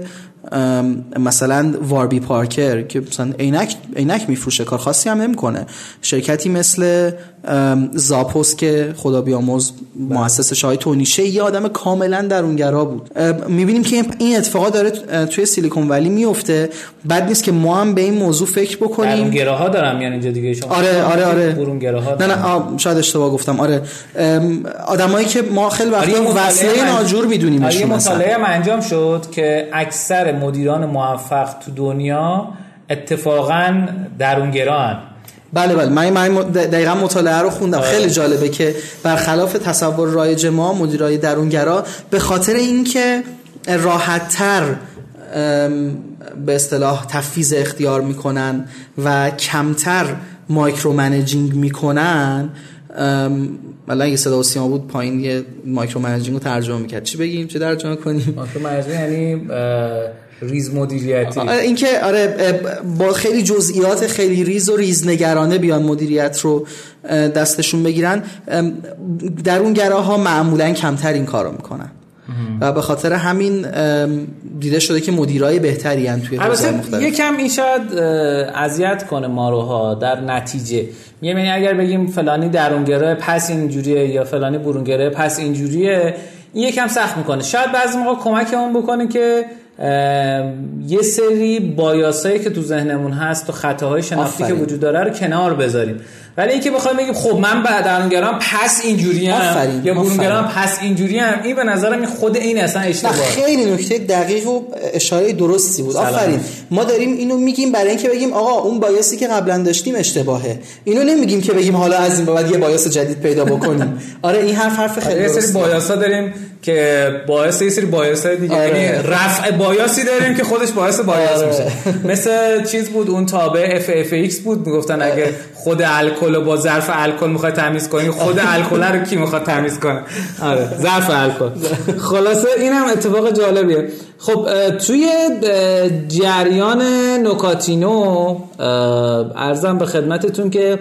[1.19, 5.65] مثلا واربی پارکر که مثلا عینک عینک میفروشه کار خاصی هم نمی‌کنه.
[6.01, 7.11] شرکتی مثل
[7.93, 9.71] زاپوس که خدا بیامرز
[10.09, 13.19] مؤسسش های تونیشه یه آدم کاملا درونگرا بود.
[13.47, 14.89] می‌بینیم که این اتفاقا داره
[15.25, 16.69] توی سیلیکون ولی میفته
[17.09, 19.15] بد نیست که ما هم به این موضوع فکر بکنیم.
[19.15, 20.53] برونگراها دارم یعنی اینجا دیگه.
[20.53, 21.55] شما آره آره آره.
[22.19, 23.59] نه نه شاید اشتباه گفتم.
[23.59, 23.81] آره.
[24.87, 28.13] آدمایی که ما خیلی آره، وقتا وصله ناجور آره، میدونیمشون مثلا.
[28.15, 32.47] مطالعه هم انجام شد که اکثر مدیران موفق تو دنیا
[32.89, 33.87] اتفاقا
[34.19, 34.97] درونگران
[35.53, 35.89] بله بله.
[35.89, 37.81] من من دقیقا مطالعه رو خوندم.
[37.81, 43.23] خیلی جالبه که برخلاف تصور رایج ما مدیرای درونگرا به خاطر اینکه
[43.67, 44.75] راحتتر
[46.45, 48.67] به اصطلاح تفویض اختیار می‌کنن
[49.03, 50.05] و کمتر
[50.49, 52.49] micro managing می‌کنن
[52.97, 53.49] ام،
[53.89, 57.03] الان اگه صدا و سیما بود پایین یه micro managing رو ترجمه می‌کرد.
[57.03, 59.35] چی بگیم؟ چه ترجمه کنیم؟ آخه مرزبه یعنی
[60.49, 61.39] ریز مدیریتی.
[61.39, 62.35] اینکه آره
[62.97, 66.67] با خیلی جزئیات خیلی ریز و ریزنگرانه بیان مدیریت رو
[67.09, 68.73] دستشون بگیرن ام،
[69.43, 71.91] درونگراها معمولا کمتر این کارو می‌کنن.
[72.61, 73.65] و به خاطر همین
[74.59, 77.01] دیده شده که مدیرای بهتری هن توی مختلف.
[77.01, 77.81] یکم این شاید
[78.55, 80.85] اذیت کنه ما روها در نتیجه.
[81.21, 86.15] یعنی اگر بگیم فلانی درونگره پس اینجوریه یا فلانی برونگره پس اینجوریه
[86.53, 87.43] این یکم سخت می‌کنه.
[87.43, 89.45] شاید بعضی موقع کمکمون بکنه که
[90.87, 94.53] یه سری بایاسایی که تو ذهنمون هست و خطاهای شناختی که.
[94.53, 95.99] وجود داره رو کنار بذاریم.
[96.37, 100.47] ولی اینکه بخوایم بگیم خب من بعد درونگرام پس اینجوری آفرین، یا برونگرام.
[100.47, 104.61] پس اینجوری این به نظرم این خود این اصلا نه اشتباهه خیلی نکته دقیق و
[104.93, 105.93] اشاره درستی بود.
[105.93, 106.05] سلام.
[106.05, 106.39] آفرین.
[106.71, 110.59] ما داریم اینو میگیم برای اینکه بگیم آقا اون bias ی که قبلا داشتیم اشتباهه.
[110.83, 114.01] اینو نمیگیم که بگیم حالا از این بعد یه bias جدید پیدا بکنیم.
[114.21, 116.33] آره این حرف حرف خیلی یه سری bias ا داریم.
[116.63, 118.79] که باعث یه سری bias دیگه آره.
[118.79, 121.47] یعنی رفع bias ی داریم که خودش باعث bias آره.
[121.47, 121.71] میشه
[122.07, 126.89] مثل چیز بود اون تابع f of x بود می‌گفتن اگه خود الکل با ظرف
[126.93, 130.01] الکل می‌خوای تمیز کنی خود الکل رو کی می‌خواد تمیز کنه
[130.41, 131.49] آره ظرف الکل
[131.99, 134.47] خلاصه اینم اتفاق جالبیه خب
[134.77, 135.09] توی
[136.07, 136.81] جریان
[137.23, 138.37] نوکاتینو
[139.35, 140.79] ارزم به خدمتتون که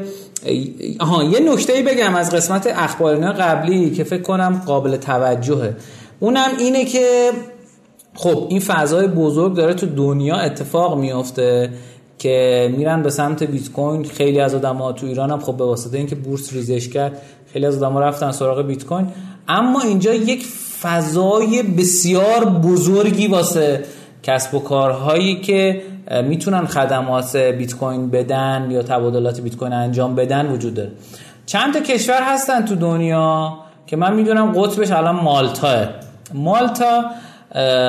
[0.98, 5.76] آها یه نکته بگم از قسمت اخبارنا قبلی که فکر کنم قابل توجهه.
[6.20, 7.30] اونم اینه که
[8.14, 11.70] خب این فضای بزرگ داره تو دنیا اتفاق میفته
[12.18, 15.98] که میرن به سمت بیت کوین خیلی از آدما تو ایران هم خب به واسطه
[15.98, 19.06] اینکه بورس ریزش کرد خیلی از آدما رفتن سراغ بیت کوین
[19.48, 20.46] اما اینجا یک
[20.82, 23.84] فضای بسیار بزرگی واسه
[24.22, 25.82] کسب و کارهایی که
[26.24, 30.90] می‌تونن خدمات بیت کوین بدن یا تبادلات بیت کوین انجام بدن وجود داره.
[31.46, 33.52] چند تا کشور هستن تو دنیا
[33.86, 35.86] که من می‌دونم قطبش الان مالتاه.
[36.34, 37.04] مالتا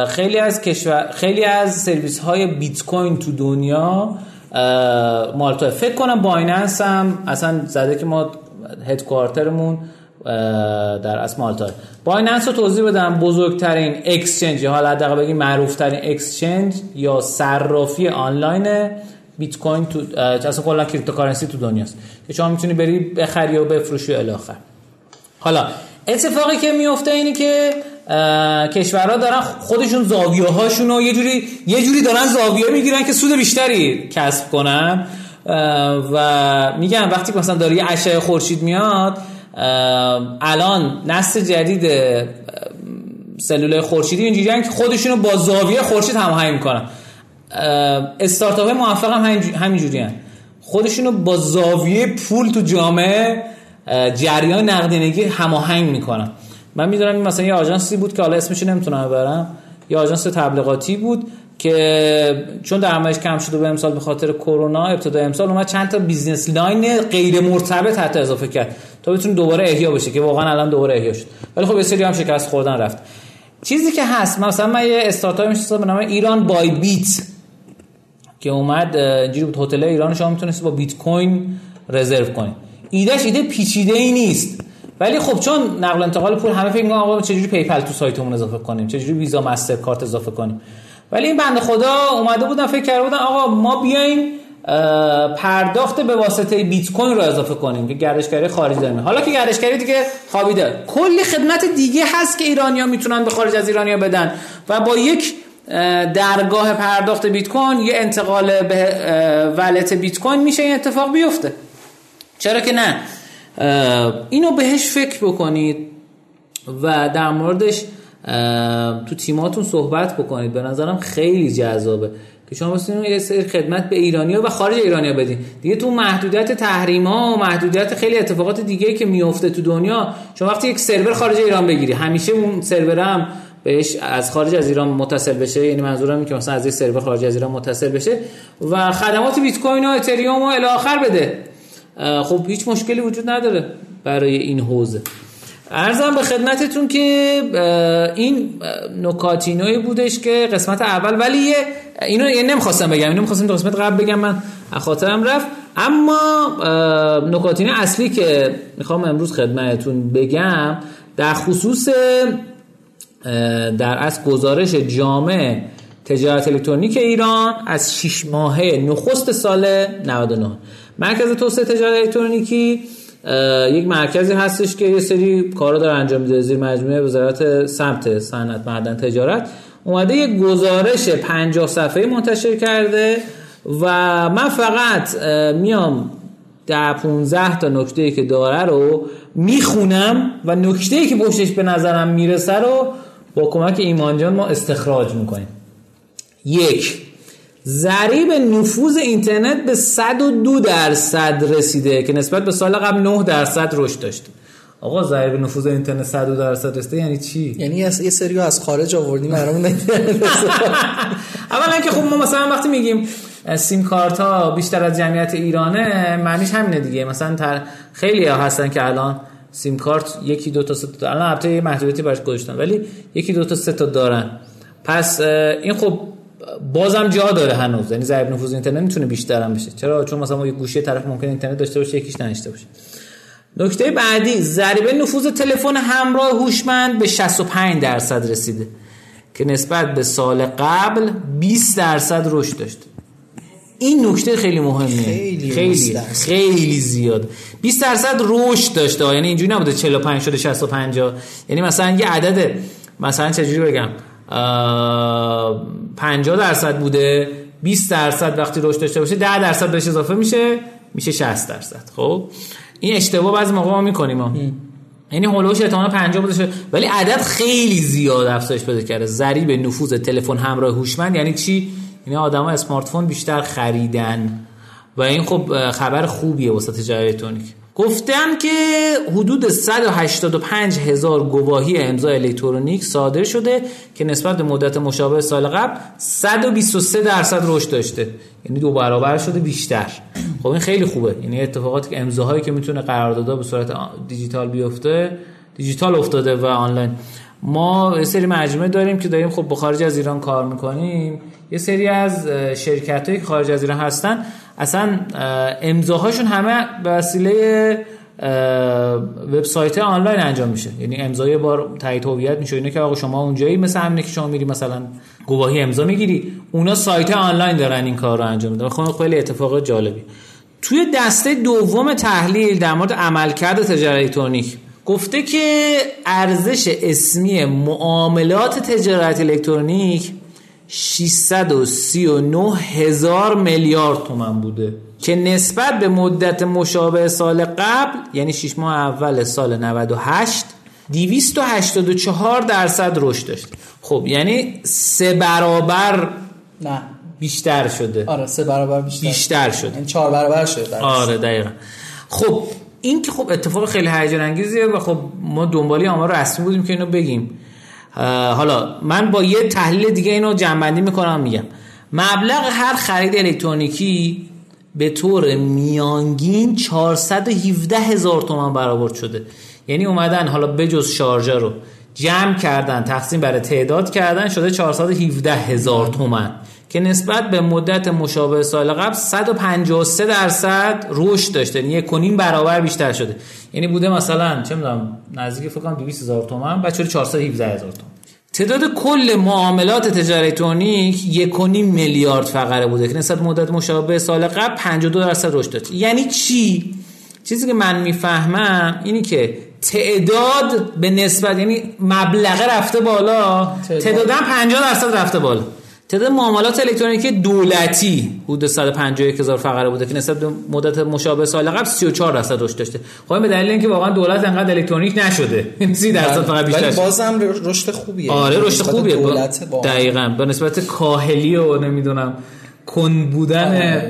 [0.07, 4.15] خیلی از کشور خیلی از سرویس های بیت کوین تو دنیا
[5.36, 8.31] مالتا فکر کنم بایننس هم اصلا زده که ما
[8.88, 9.77] headquarter مون
[10.25, 11.69] در اصل مالتا
[12.03, 18.07] بایننس رو توضیح بدم بزرگترین exchange یا حالا حداقل بگیم معروف ترین exchange یا صرافی
[18.07, 18.89] آنلاین
[19.38, 24.13] بیت کوین تو اصلا کلا cryptocurrency تو دنیاست که شما می‌تونی بری بخری و بفروشی
[24.13, 24.55] و الی آخر
[25.39, 25.67] حالا
[26.07, 27.73] اتفاقی که میفته اینه که
[28.73, 33.38] کشورها دارن خودشون زاویه هاشون رو یه جوری یه جوری دارن زاویه می‌گیرن که سود
[33.38, 35.07] بیشتری کسب کنن.
[36.13, 39.17] و میگن وقتی مثلا داره یه اشعه خورشید میاد
[40.41, 42.23] الان نسل جدید اه،
[43.37, 46.81] سلول خورشیدی اینجوریان که خودشونو با زاویه خورشید هماهنگ می‌کنن.
[48.19, 50.07] استارتاپ موفق هم همینجو- همینجوری
[50.61, 53.43] خودشونو با زاویه پول تو جامعه
[54.15, 56.31] جریان نقدینگی هماهنگ می‌کنن.
[56.75, 59.57] من می‌دونم مثلا یه آژانسی بود که حالا اسمش نمی‌تونم ببرم.
[59.89, 61.27] یه آژانس تبلیغاتی بود.
[61.63, 65.99] که چون درآمدش کم شده به امسال به خاطر کرونا ابتدای امسال اومد چند تا
[65.99, 70.69] business line غیر مرتبط حتی اضافه کرد تا بتونه دوباره احیا بشه که واقعا الان
[70.69, 71.26] دوباره احیا شد.
[71.56, 72.97] ولی خب یه سری هم شکست خوردن رفت.
[73.62, 77.08] چیزی که هست مثلا من یه استارتاپ می‌شناسم به نام ایران بای بیت
[78.39, 82.54] که اومد اینجوری بود هتل ایران شما می‌تونید با بیت کوین رزرو کنید
[82.89, 84.60] ایدهش ایده پیچیده ای نیست.
[84.99, 88.58] ولی خب چون نقل انتقال پول همه فکر می‌کنن آقا چجوری پی‌پل تو سایتمون اضافه
[88.58, 90.62] کنیم؟ چجوری ویزا مستر کارت اضافه کنیم؟
[91.13, 94.32] ولی این بنده خدا اومده بودن فکر کرده بودن آقا ما بیایم
[95.38, 99.78] پرداخت به واسطه بیت کوین رو اضافه کنیم که گردشگری خارجی داریم حالا که گردشگری
[99.78, 100.84] دیگه خوابیده.
[100.88, 104.34] کلی خدمت دیگه هست که ایرانیا می‌تونن به خارج از ایرانیا بدن.
[104.69, 105.34] و با یک
[106.13, 108.95] درگاه پرداخت بیت کوین یه انتقال به
[109.58, 111.54] ولت بیت کوین میشه این اتفاق بیفته.
[112.39, 112.99] چرا که نه؟
[114.30, 115.78] اینو بهش فکر بکنید
[116.84, 117.84] و در موردش
[119.09, 120.53] تو تیماتون صحبت بکنید.
[120.53, 122.09] به نظرم خیلی جذابه
[122.49, 125.38] که شما بسید یه سری خدمت به ایرانیا و خارج ایرانیا بدین.
[125.62, 130.67] دیگه تو محدودیت تحریما و محدودیت خیلی اتفاقات دیگه که میفته تو دنیا شما وقتی
[130.67, 133.27] یک سرور خارج ایران بگیری همیشه اون سرور هم
[133.63, 135.67] بهش از خارج از ایران متصل بشه.
[135.67, 138.17] یعنی منظورم اینه که مثلا از یک سرور خارج از ایران متصل بشه
[138.71, 141.39] و خدمات بیت کوین و اتریوم و الی آخر بده.
[142.23, 143.65] خب هیچ مشکلی وجود نداره
[144.03, 145.01] برای این حوزه.
[145.73, 146.99] ارزم به خدمتتون که
[148.15, 148.49] این
[149.01, 151.55] نکاتینوی بودش که قسمت اول ولی یه
[152.01, 155.45] اینو یه نمی‌خواستم بگم اینو می‌خواستم تو قسمت قبل بگم من خاطرم رفت.
[155.77, 156.47] اما
[157.31, 160.77] نکاتین اصلی که می‌خوام امروز خدمتتون بگم
[161.17, 161.89] در خصوص
[163.77, 165.62] در از گزارش جامع
[166.05, 170.51] تجارت الکترونیک ایران از 6 ماهه نخست سال 99
[170.99, 172.83] مرکز توسعه تجارت الکترونیکی
[173.71, 178.67] یک مرکزی هستش که یه سری کارا داره انجام میده زیر مجموعه وزارت سمت صنعت
[178.67, 179.49] معدن تجارت.
[179.83, 183.17] اومده یک گزارش 50 صفحه منتشر کرده
[183.81, 183.86] و
[184.29, 185.23] من فقط
[185.55, 186.12] میام
[186.67, 192.59] در 15 تا نکته که داره رو می‌خونم و نکته که پشتش به نظرم می‌رسه
[192.59, 192.88] رو
[193.36, 195.47] با کمک ایمان جان ما استخراج می‌کنیم.
[196.45, 197.01] یک
[197.67, 203.99] ضریب نفوذ اینترنت به 102 درصد رسیده که نسبت به سال قبل 9 درصد رشد
[203.99, 204.30] داشته
[204.82, 209.32] آقا ضریب نفوذ اینترنت 102 درصد رسیده یعنی چی؟ یعنی یه سری از خارج آوردیم
[209.32, 209.65] برامون
[211.52, 213.08] اولا که خب ما مثلا وقتی میگیم
[213.56, 217.06] سیم کارت ها بیشتر از جمعیت ایرانه معنیش همینه دیگه.
[217.06, 217.62] مثلا تر
[217.93, 219.19] خیلی ها هستن که الان
[219.52, 222.82] سیم کارت یکی دو تا سه تا الان البته یه محدودیتی براش گذاشتن ولی
[223.13, 224.39] یکی دو تا سه تا دارن.
[224.84, 225.99] پس این خب
[226.73, 227.91] بازم جا داره هنوز.
[227.91, 229.71] یعنی ضریب نفوذ اینترنت می‌تونه بیشتر هم بشه.
[229.71, 232.65] چرا؟ چون مثلا یه گوشی طرف ممکن اینترنت داشته باشه یکیش نداشته باشه.
[233.58, 238.67] نکته بعدی ضریب نفوذ تلفن همراه هوشمند به 65 درصد رسیده
[239.34, 242.86] که نسبت به سال قبل 20 درصد رشد داشته
[243.79, 247.29] این نکته خیلی مهمه خیلی خیلی خیلی زیاد.
[247.62, 250.97] 20 درصد رشد داشته یعنی اینجوری نبوده 45 شده 65
[251.49, 252.51] یعنی مثلا یه عدد
[252.99, 253.89] مثلا چجوری بگم؟
[255.97, 257.27] 50 درصد بوده
[257.63, 260.59] 20 درصد وقتی رشد داشته باشه 10 درصد بهش اضافه میشه
[260.93, 261.89] میشه 60 درصد.
[261.95, 262.29] خب؟
[262.79, 264.33] این اشتباه بعضی موقع ما می‌کنیم ما
[265.11, 269.05] یعنی هولوش احتمالاً 50 بوده ولی عدد خیلی زیاد افزایش پیدا کرده.
[269.05, 271.73] ضریب نفوذ تلفن همراه هوشمند یعنی چی؟
[272.07, 274.39] یعنی آدما اسمارت فون بیشتر خریدن.
[274.97, 277.45] و این خب خبر خوبیه واسه تجارت الکترونیک.
[277.75, 278.49] گفتم که
[279.12, 283.62] حدود 185 هزار گواهی امضا الکترونیک صادر شده
[283.95, 288.07] که نسبت به مدت مشابه سال قبل 123 درصد رشد داشته.
[288.45, 289.91] یعنی دو برابر شده بیشتر.
[290.43, 291.15] خب این خیلی خوبه.
[291.23, 293.71] یعنی اتفاقاتی که امضاهایی که می‌تونه قراردادها به صورت
[294.07, 295.17] دیجیتال بیفته
[295.55, 296.91] دیجیتال افتاده و آنلاین.
[297.43, 301.21] ما یه سری مجموعه داریم که داریم خب با خارج از ایران کار می‌کنیم.
[301.51, 304.25] یه سری از شرکت هایی که خارج از ایران هستن
[304.57, 304.99] اصلا
[305.61, 307.85] امضاهاشون همه به وسیله
[309.33, 310.69] وبسایت آنلاین انجام میشه.
[310.79, 312.55] یعنی امضای بار تایید هویت میشه.
[312.55, 314.81] اینه که آقا شما اونجایی مثل همینه که شما میری مثلا
[315.25, 318.69] گواهی امضا می‌گیری اونا سایت آنلاین دارن این کار رو انجام میدن.
[318.69, 320.01] خب خیلی اتفاق جالبی.
[320.61, 329.19] توی دسته دوم تحلیل در مورد عملکرد تجارت الکترونیک گفته که ارزش اسمی معاملات تجارت
[329.19, 330.11] الکترونیک
[330.75, 338.75] 639 هزار میلیارد تومن بوده که نسبت به مدت مشابه سال قبل یعنی 6 ماه
[338.75, 340.45] اول سال 98
[340.91, 343.47] 284 درصد رشد داشت.
[343.81, 346.09] خب یعنی سه برابر
[346.62, 346.81] نه.
[347.19, 348.05] بیشتر شده.
[348.07, 349.07] آره سه برابر بیشتر.
[349.07, 349.73] بیشتر شده.
[349.73, 351.49] یعنی چهار برابر شده آره دقیقا.
[352.09, 352.43] خب
[352.81, 356.73] این که خب اتفاق خیلی هیجان انگیزیه و خب ما دنبالی آمار رسمی بودیم که
[356.73, 357.39] اینو بگیم.
[358.36, 361.43] حالا من با یه تحلیل دیگه اینو جنبندی می‌کنم میگم.
[361.93, 364.29] مبلغ هر خرید الکترونیکی
[364.75, 369.25] به طور میانگین 417 هزار تومان برآورد شده.
[369.67, 371.53] یعنی اومدن حالا بجز شارژر رو
[371.93, 376.32] جمع کردن تقسیم برای تعداد کردن شده 417 هزار تومن
[376.73, 382.93] که نسبت به مدت مشابه سال قبل 153 درصد رشد داشته یعنی کنیم برابر بیشتر
[382.93, 383.15] شده.
[383.53, 387.71] یعنی بوده مثلا چه می‌دونم نزدیک فکر کنم 200 هزار تومان بعد شده 417 هزار
[387.71, 387.91] تومان
[388.33, 394.55] تعداد کل معاملات تجاری الکترونیک یک میلیارد فقره بوده که نسبت مدت مشابه سال قبل
[394.55, 396.73] 52 درصد رشد داشته یعنی چی؟
[397.23, 404.07] چیزی که من می‌فهمم اینی که تعداد به نسبت یعنی مبلغه رفته بالا تعداد.
[404.07, 405.43] 50 درصد رفته بالا.
[405.93, 409.86] تعداد معاملات الکترونیکی دولتی حدود 151 هزار فقره بوده.
[409.86, 412.79] که نسبت به مدت مشابه سال قبل 34 درصد رشد داشته.
[413.10, 415.47] خب به دلیل اینکه واقعا دولت انقدر الکترونیک نشده.
[415.73, 418.12] 30 درصد فقط بیشتر ولی بازم رشد خوبیه.
[418.12, 418.95] آره رشد خوبیه.
[418.95, 419.62] دولت با...
[419.62, 420.15] دقیقاً.
[420.17, 422.13] به نسبت کاهلی و نمی‌دونم
[422.65, 423.82] کن بودن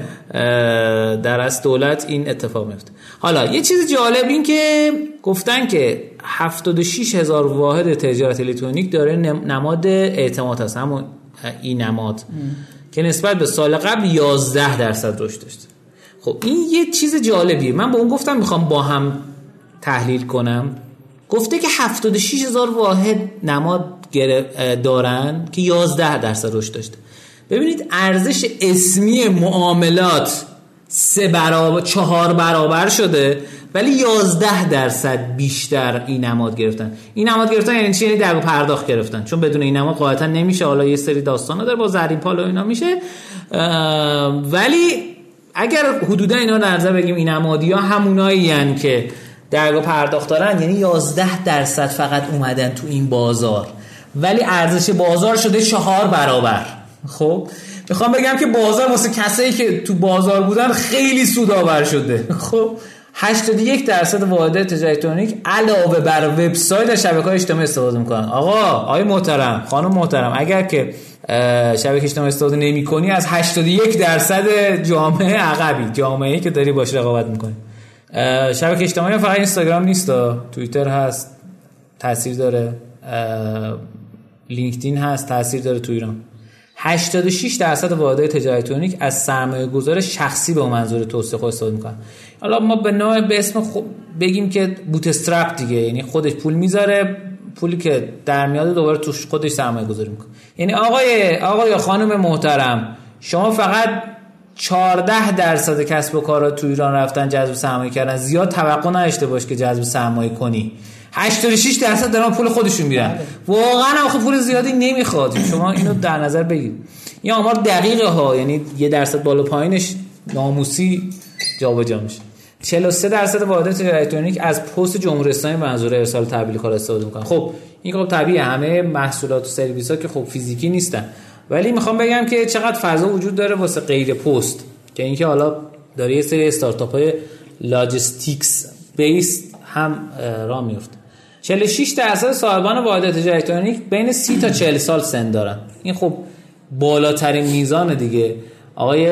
[1.22, 4.92] در از دولت این اتفاق میفته حالا یه چیز جالب این که
[5.24, 10.78] گفتن که 76 هزار واحد تجارت الکترونیک داره نماد اعتماد هست.
[10.78, 11.04] همون
[11.62, 12.22] این نماد.
[12.92, 15.68] که نسبت به سال قبل 11 درصد رشد داشته
[16.22, 17.74] خب این یه چیز جالبیه.
[17.74, 19.20] من با اون گفتم می‌خوام با هم
[19.82, 20.76] تحلیل کنم.
[21.30, 23.86] گفته که 76 هزار واحد نماد
[24.84, 26.98] دارن که 11 درصد رشد داشته
[27.50, 30.46] ببینید ارزش اسمی معاملات
[30.96, 33.42] سه برابر چهار برابر شده
[33.74, 36.92] ولی 11 درصد بیشتر این نماد گرفتن.
[37.14, 39.24] این نماد گرفتن یعنی چی؟ یعنی در پرداخت گرفتن.
[39.24, 40.66] چون بدون این نماد قاعدتا نمیشه.
[40.66, 42.98] حالا یه سری داستان داره با زرین پال و اینا میشه.
[44.52, 45.16] ولی
[45.56, 49.08] اگر حدودا اینا نظر بگیم این نمادی ها همونایی که
[49.52, 53.68] درگاه پرداخت دارن یعنی 11 درصد فقط اومدن تو این بازار.
[54.16, 56.66] ولی ارزش بازار شده چهار برابر.
[57.08, 57.48] خب؟
[57.94, 62.26] می‌خوام بگم که بازار واسه کسایی که تو بازار بودن خیلی سودآور شده.
[62.40, 62.78] خب
[63.14, 68.24] 81 درصد واحد تجارت الکترونیک علاوه بر وبسایت و شبکه‌های اجتماعی استفاده می‌کنن.
[68.24, 70.94] آقا آقای محترم خانم محترم اگر که
[71.78, 77.56] شبکه اجتماعی استفاده نمی‌کنی از 81 درصد جامعه عقبی جامعه‌ای که داری باش رقابت می‌کنی.
[78.54, 80.12] شبکه اجتماعی فقط اینستاگرام نیست
[80.52, 81.38] توییتر هست
[82.00, 82.74] تاثیر داره
[84.50, 86.16] لینکدین هست تاثیر داره تو ایران.
[86.86, 91.96] 86 درصد واحدهای تجارت الکترونیک از سرمایه گذار شخصی به منظور توسعه خود استفاده می‌کنن.
[92.42, 93.84] حالا ما به نوع به اسم خب
[94.20, 97.18] بگیم که بوت استرپ دیگه یعنی خودش پول می‌ذاره
[97.56, 100.28] پولی که در میاد دوباره توش خودش سرمایه گذاری می‌کنه.
[100.58, 103.90] یعنی آقای آقای یا خانم محترم شما فقط
[104.56, 108.18] 14 درصد کسب و کارا تو ایران رفتن جذب سرمایه کردن.
[108.18, 110.72] زیاد توقع نداشته باش که جذب سرمایه کنی.
[111.16, 113.20] 86 درصد دارن پول خودشون میرن.
[113.48, 115.38] واقعا آخه پول زیادی نمی‌خواد.
[115.52, 116.84] شما اینو در نظر بگیرید.
[117.22, 118.36] این آمار دقیقه ها.
[118.36, 119.96] یعنی یه درصد بالا پایینش
[120.34, 121.10] ناموسی
[121.60, 122.20] جابجا میشه.
[122.62, 127.24] 43 درصد واحدای الکترونیک از پست جمهوری اسلامی به منظور ارسال تحویل کار استفاده می‌کنن.
[127.24, 128.44] خب این خب طبیعیه.
[128.44, 131.10] همه محصولات و سرویس ها که خب فیزیکی نیستن.
[131.50, 134.64] ولی می‌خوام بگم که چقدر فضا وجود داره واسه غیر پست.
[134.96, 135.56] که اینکه حالا
[135.98, 137.14] داره یه سری استارتاپ های
[137.62, 138.66] logistics
[138.96, 140.10] base هم
[140.48, 141.03] راه میفته
[141.44, 145.58] 46 درصد صاحبان واحد تجاری الکترونیک بین 30 تا 40 سال سن دارن.
[145.84, 146.14] این خب
[146.72, 148.36] بالاترین میزان دیگه.
[148.76, 149.06] آقای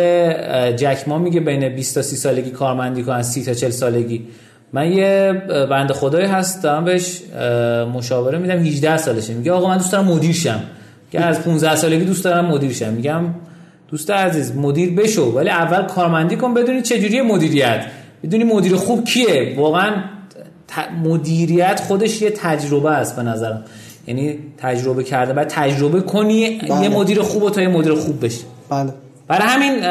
[0.74, 4.28] جکما میگه بین 20 تا 30 سالگی کارمندی کنن 30 تا 40 سالگی.
[4.74, 5.34] من یه
[5.70, 7.22] بنده خدایی هست دارم بهش
[7.94, 9.34] مشاوره میدم 18 سالشه.
[9.34, 10.60] میگه آقا من دوست دارم مدیر شم.
[11.12, 12.94] که از 15 سالگی دوست دارم مدیر شم.
[12.94, 13.24] میگم
[13.88, 17.86] دوست عزیز مدیر بشو ولی اول کارمندی کن بدونی چجوری مدیریت.
[18.24, 19.92] بدونی مدیر خوب کیه؟ واقعا
[21.04, 23.64] مدیریت خودش یه تجربه است به نظرم.
[24.08, 26.84] یعنی تجربه کرده بعد تجربه کنی بله.
[26.84, 28.44] یه مدیر خوب و تا یه مدیر خوب بشی.
[28.70, 28.94] بله.
[29.28, 29.86] برای همین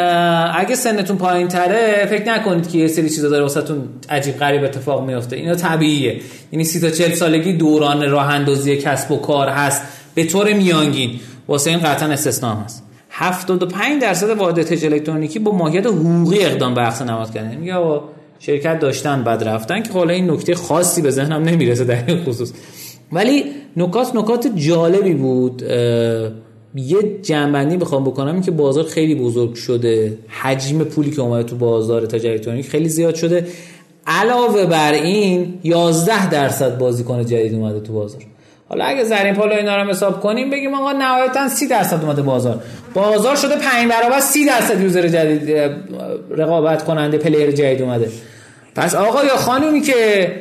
[0.55, 5.07] اگه سنتون پایین تره فکر نکنید که یه سری چیزا داره واسهتون عجیب غریب اتفاق
[5.07, 6.21] میفته اینا طبیعیه.
[6.53, 9.83] یعنی سی تا 40 سالگی دوران راه اندازی کسب و کار هست.
[10.15, 11.21] به طور میانگین.
[11.49, 12.83] واسه این قطعا استثنا هست.
[13.11, 17.57] 75 درصد واحد الکترونیکی با ماهیت حقوقی اقدام به اخذ نماد کردن.
[17.57, 17.75] میگه
[18.43, 22.53] شرکت داشتن بعد رفتن که حالا این نکته خاصی به ذهنم نمی‌رسه در این خصوص.
[23.13, 23.45] ولی
[23.77, 25.63] نکات نکات جالبی بود.
[26.75, 30.19] یه جمع‌بندی بخوام بکنم که بازار خیلی بزرگ شده.
[30.43, 33.47] حجم پولی که اومده تو بازار تجاری الکترونیک خیلی زیاد شده.
[34.07, 38.21] علاوه بر این 11 درصد بازیکن جدید اومده تو بازار.
[38.71, 42.63] حالا اگه زرین پالا اینا رو حساب کنیم بگیم آقا نهایتا 30 درصد اومده بازار.
[42.95, 45.71] بازار شده 5 برابر 30 درصد user جدید
[46.31, 48.09] رقابت کننده player جدید اومده.
[48.77, 50.33] پس آقا یا خانومی که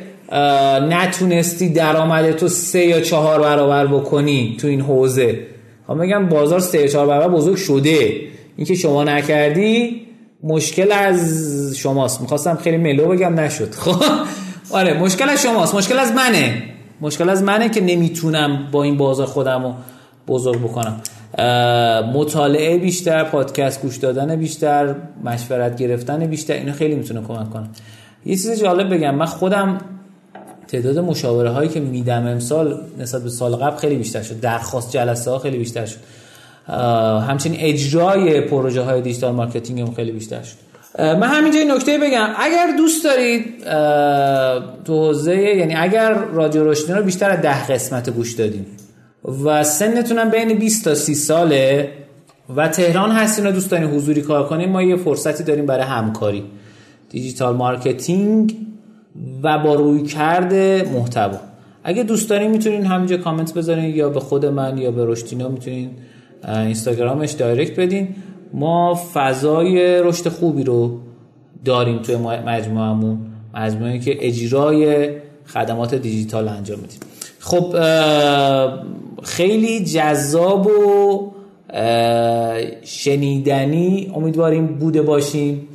[0.90, 5.38] نتونستی درآمد تو سه یا چهار برابر بکنی تو این حوزه.
[5.86, 8.20] خب میگم بازار سه یا چهار برابر بزرگ شده.
[8.56, 10.06] اینکه شما نکردی
[10.42, 12.20] مشکل از شماست.
[12.20, 13.74] می‌خواستم خیلی ملو بگم نشد.
[13.84, 14.02] خب
[14.70, 15.74] آره مشکل از شماست.
[15.74, 16.62] مشکل از منه.
[17.00, 19.74] مشکل از منه که نمی‌تونم با این بازار خودم رو
[20.28, 21.00] بزرگ بکنم.
[22.14, 24.94] مطالعه بیشتر پادکست گوش دادن بیشتر
[25.24, 27.68] مشورت گرفتن بیشتر اینا خیلی می‌تونه کمک کنه.
[28.26, 29.78] یه چیز جالب بگم من خودم
[30.68, 34.40] تعداد مشاوره هایی که میدم امسال نسبت به سال قبل خیلی بیشتر شد.
[34.40, 35.98] درخواست جلسه ها خیلی بیشتر شد.
[37.28, 40.69] همچنین اجرای پروژه های digital marketing هم خیلی بیشتر شد.
[40.98, 42.28] من همینجا این نکته بگم.
[42.38, 43.64] اگر دوست دارید
[44.84, 48.66] تو حوزه یعنی اگر رادیو روشنی رو بیشتر از ده قسمت گوش دادین
[49.44, 51.88] و سنتونم بین 20 تا 30 ساله
[52.56, 56.44] و تهران هستین و دوست دارین حضوری کار کنیم ما یه فرصتی داریم برای همکاری.
[57.10, 58.56] digital marketing
[59.42, 61.38] و با رویکرد محتوا.
[61.84, 65.90] اگه دوست دارین می‌تونین همینجا کامنت بذارین یا به خود من یا به رشتینا می‌تونین
[66.48, 68.08] اینستاگرامش دایرکت بدین.
[68.54, 70.98] ما فضای رشد خوبی رو
[71.64, 73.18] داریم توی مجموعمون
[73.54, 75.10] مجموعه که اجرای
[75.46, 76.98] خدمات دیجیتال انجام میدیم.
[77.38, 77.76] خب
[79.22, 81.30] خیلی جذاب و
[82.82, 85.68] شنیدنی امیدواریم بوده باشیم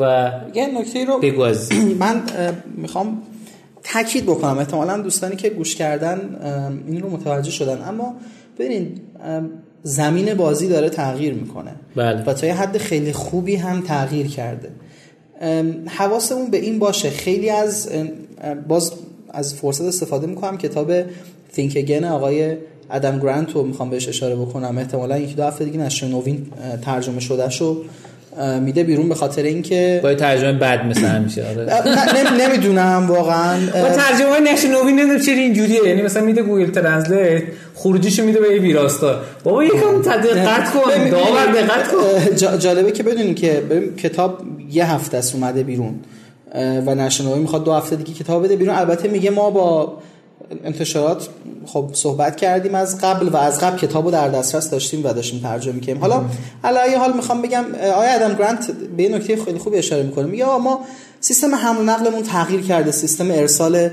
[0.00, 1.46] و یه نکته رو بگو
[2.00, 2.22] من
[2.76, 3.22] می‌خوام
[3.82, 4.58] تاکید بکنم.
[4.58, 6.18] احتمالا دوستانی که گوش کردن
[6.86, 7.88] این رو متوجه شدن.
[7.88, 8.14] اما
[8.58, 9.00] ببینید
[9.82, 11.70] زمین بازی داره تغییر می‌کنه.
[11.96, 12.24] بله.
[12.24, 14.68] و تا یه حد خیلی خوبی هم تغییر کرده.
[15.86, 17.10] حواسمون به این باشه.
[17.10, 17.88] خیلی از
[18.68, 18.92] باز
[19.30, 20.58] از فرصت استفاده می‌کنم.
[20.58, 21.02] کتاب
[21.56, 22.56] Think Again آقای
[22.90, 24.78] ادم گرانت رو می‌خوام بهش اشاره بکنم.
[24.78, 26.46] احتمالا یکی دو هفته دیگه نشر نوین
[26.82, 27.84] ترجمه شده شو.
[28.60, 31.68] میده بیرون به خاطر اینکه با ترجمه بد مثلا میشه آره.
[32.40, 33.58] نمی‌دونم واقعا.
[33.66, 35.88] با ترجمه نشر نوین نمی‌دونم چرا اینجوریه.
[35.88, 37.42] یعنی مثلا میده Google Translate
[37.74, 41.10] خروجیشو میده به ویراستار بابا یکم دقت کن.
[41.10, 42.58] داور دقت کن.
[42.58, 43.62] جالبه که بدونین که
[44.02, 45.94] کتاب یه هفته است اومده بیرون.
[46.86, 48.74] و نشر نوین می‌خواد دو هفته دیگه کتاب بده بیرون.
[48.74, 49.98] البته میگه ما با
[50.64, 51.28] انتشارات
[51.66, 55.74] خب صحبت کردیم از قبل و از قبل کتابو در دسترس داشتیم و داشتیم ترجمه
[55.74, 56.24] می‌کنیم حالا
[56.64, 60.26] علی حال می‌خوام بگم آیا ادم گرانت به نکته خیلی خوبی اشاره می‌کنه.
[60.26, 60.80] میگه ما
[61.20, 63.90] سیستم حمل نقلمون تغییر کرده سیستم ارسال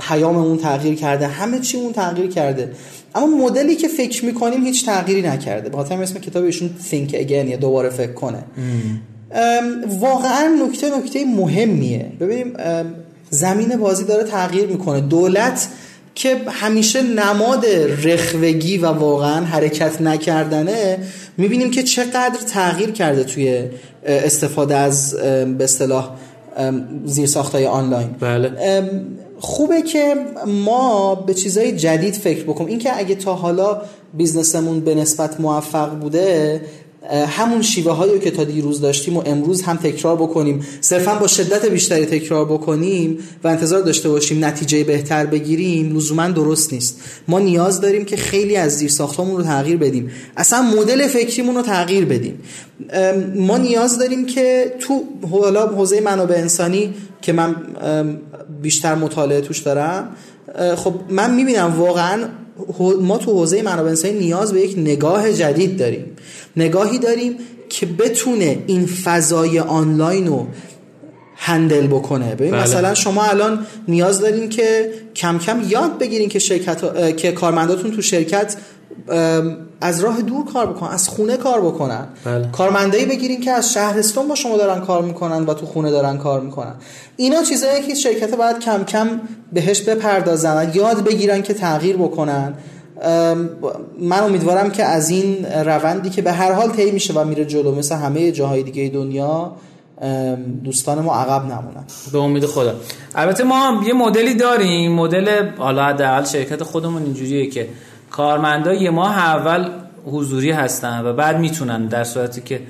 [0.00, 2.72] پیاممون تغییر کرده همه چیمون تغییر کرده.
[3.14, 5.68] اما مدلی که فکر می‌کنیم هیچ تغییری نکرده.
[5.68, 8.44] به خاطر اسم کتاب ایشون think again یا دوباره فکر کنه.
[10.00, 12.12] واقعا نکته نکته مهمیه.
[12.20, 12.52] ببینیم
[13.34, 15.00] زمین بازی داره تغییر می‌کنه.
[15.00, 15.68] دولت
[16.14, 17.66] که همیشه نماد
[18.04, 20.98] رخوگی و واقعا حرکت نکردنه
[21.36, 23.68] می‌بینیم که چقدر تغییر کرده توی
[24.06, 25.14] استفاده از
[25.58, 26.10] به اصطلاح
[27.04, 28.08] زیرساختهای آنلاین.
[28.20, 28.50] بله.
[29.38, 30.14] خوبه که
[30.46, 32.68] ما به چیزهای جدید فکر بکنیم.
[32.68, 33.82] اینکه اگه تا حالا
[34.14, 36.60] بیزنسمون به نسبت موفق بوده
[37.10, 40.66] همون شیوه هایی که تا دیروز داشتیم و امروز هم تکرار بکنیم.
[40.80, 46.72] صرفا با شدت بیشتری تکرار بکنیم و انتظار داشته باشیم نتیجه بهتر بگیریم لزوما درست
[46.72, 47.00] نیست.
[47.28, 50.10] ما نیاز داریم که خیلی از زیر ساختمون رو تغییر بدیم.
[50.36, 52.38] اصلا مدل فکریمون رو تغییر بدیم.
[53.36, 57.56] ما نیاز داریم که تو حالا حوزه منابع انسانی که من
[58.62, 60.08] بیشتر مطالعه توش دارم
[60.76, 62.18] خب من می‌بینم واقعا
[63.00, 66.04] ما تو حوزه منابع انسانی نیاز به یک نگاه جدید داریم
[66.56, 67.36] نگاهی داریم
[67.68, 70.46] که بتونه این فضای آنلاین رو
[71.36, 72.62] هندل بکنه ببین بله.
[72.62, 78.02] مثلا شما الان نیاز دارین که کم کم یاد بگیرین که شرکت که کارمنداتون تو
[78.02, 78.56] شرکت
[79.80, 82.06] از راه دور کار بکنن از خونه کار بکنن.
[82.24, 82.48] بله.
[82.52, 86.40] کارمندایی بگیرین که از شهرستان با شما دارن کار می‌کنن و تو خونه دارن کار
[86.40, 86.74] می‌کنن.
[87.16, 89.20] اینا چیزایی که شرکت باید کم کم
[89.52, 92.54] بهش بپردازن یاد بگیرن که تغییر بکنن.
[94.00, 97.74] من امیدوارم که از این روندی که به هر حال طی میشه و میره جلو
[97.74, 99.52] مثل همه جاهای دیگه دنیا
[100.64, 101.84] دوستان ما عقب نمونن.
[102.12, 102.74] به امید خدا.
[103.14, 104.92] البته ما یه مدلی داریم.
[104.92, 107.68] مدل حالا حداقل شرکت خودمون اینجوریه که
[108.16, 109.68] کارمندا یه ماه اول
[110.06, 112.60] حضوری هستن و بعد می‌تونن در صورتی که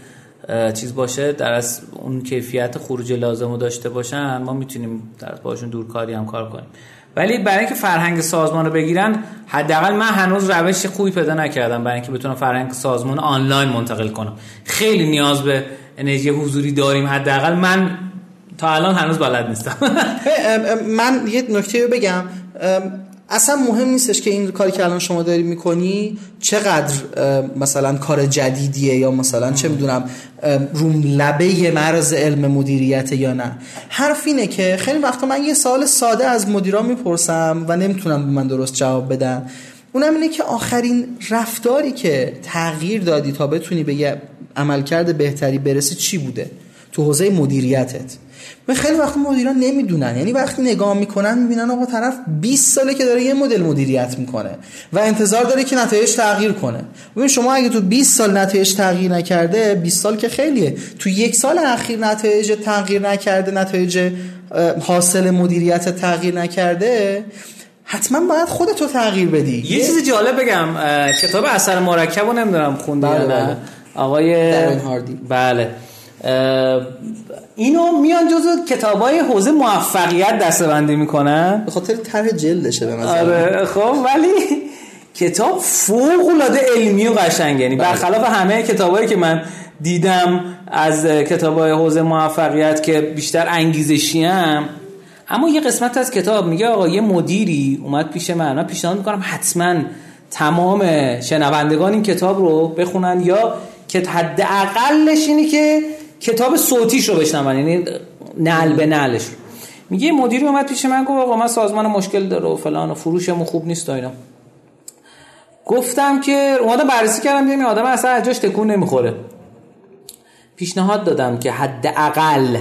[0.74, 5.68] چیز باشه در از اون کیفیت خروج لازم رو داشته باشن ما می‌تونیم در باشون
[5.68, 6.66] دورکاری هم کار کنیم.
[7.16, 11.96] ولی برای اینکه فرهنگ سازمان رو بگیرن حداقل من هنوز روش خوبی پیدا نکردم برای
[11.96, 14.32] اینکه بتونم فرهنگ سازمان آنلاین منتقل کنم.
[14.64, 15.64] خیلی نیاز به
[15.98, 17.54] انرژی حضوری داریم حداقل.
[17.54, 17.98] من
[18.58, 19.76] تا الان هنوز بلد نیستم.
[20.96, 22.22] من یه نکته بگم.
[23.28, 26.94] اصلا مهم نیستش که این کاری که الان شما داری می‌کنی چقدر
[27.56, 30.10] مثلا کار جدیدیه یا مثلا چه می‌دونم
[30.74, 33.58] روم لبه مرز علم مدیریت یا نه.
[33.88, 38.30] حرف اینه که خیلی وقتا من یه سال ساده از مدیران می‌پرسم و نمی‌تونم به
[38.30, 39.50] من درست جواب بدن.
[39.92, 44.22] اونم اینه که آخرین رفتاری که تغییر دادی تا بتونی به یه
[44.56, 46.50] عملکرد بهتری برسی چی بوده؟
[46.92, 48.16] تو حوزه مدیریتت.
[48.68, 50.16] و خیلی وقت مدیران نمی‌دونن.
[50.16, 54.50] یعنی وقتی نگاه می‌کنن می‌بینن آقا طرف 20 ساله که داره یه مدل مدیریت می‌کنه
[54.92, 56.80] و انتظار داره که نتایج تغییر کنه.
[57.16, 60.76] ببین شما اگه تو 20 سال نتایج تغییر نکرده 20 سال که خیلیه.
[60.98, 64.12] تو یک سال اخیر نتایج تغییر نکرده نتایج
[64.80, 67.24] حاصل مدیریت تغییر نکرده
[67.84, 69.64] حتما باید خودتو تغییر بدی.
[69.68, 70.68] یه چیز جالب بگم
[71.22, 73.26] کتاب اثر مرکب رو نمی‌دونم خوندی بله نه.
[73.26, 73.56] بله.
[73.94, 75.18] آقای هاردی.
[75.28, 75.70] بله.
[77.56, 83.18] اینو میان جزو کتابای حوزه موفقیت دستبندی می‌کنن به خاطر طرح جلدشه به نظر.
[83.18, 84.62] آره خب ولی
[85.14, 87.88] کتاب فوق العاده علمی و قشنگه یعنی بله.
[87.88, 89.42] برخلاف همه کتابایی که من
[89.80, 94.68] دیدم از کتابای حوزه موفقیت که بیشتر انگیزشی هم
[95.28, 99.22] اما یه قسمت از کتاب میگه آقا یه مدیری اومد پیش من من پیشنهاد می‌کنم
[99.22, 99.74] حتما
[100.30, 100.82] تمام
[101.20, 103.54] شنوندگان این کتاب رو بخونن یا
[103.88, 105.82] که حداقلش اینه که
[106.24, 107.84] کتاب صوتیش رو بشنون یعنی
[108.38, 109.24] نعل به نعلش.
[109.26, 109.32] رو
[109.90, 112.94] میگه یه مدیری اومد پیش من گفت آقا من سازمان مشکل داره و فلان و
[112.94, 114.10] فروشمون خوب نیست و اینا.
[115.66, 119.14] گفتم که اومدم بررسی کردم دیدم آدم اصلا از جاش تکون نمی‌خوره.
[120.56, 122.58] پیشنهاد دادم که حداقل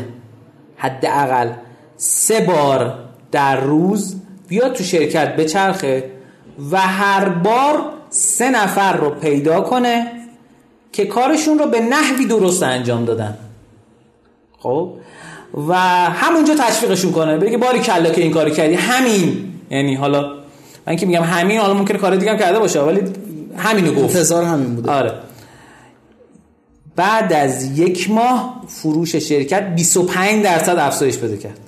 [0.78, 1.52] حداقل
[1.98, 3.00] سه بار
[3.32, 4.16] در روز
[4.48, 6.12] بیاد تو شرکت بچرخه
[6.72, 10.12] و هر بار سه نفر رو پیدا کنه
[10.92, 13.38] که کارشون رو به نحوی درست انجام دادن.
[14.64, 14.90] خب؟
[15.68, 15.74] و
[16.10, 19.54] همونجا تشویقشون کنه بگه باری کلا که این کاری کردی همین.
[19.72, 20.32] یعنی حالا
[20.88, 23.02] من که میگم همین حالا ممکنه کار دیگه هم کرده باشه ولی
[23.58, 24.16] همینو گفت.
[24.16, 24.92] انتظار همین بوده.
[24.92, 25.14] آره.
[26.96, 31.60] بعد از یک ماه فروش شرکت 25 درصد افزایش پیدا کرد.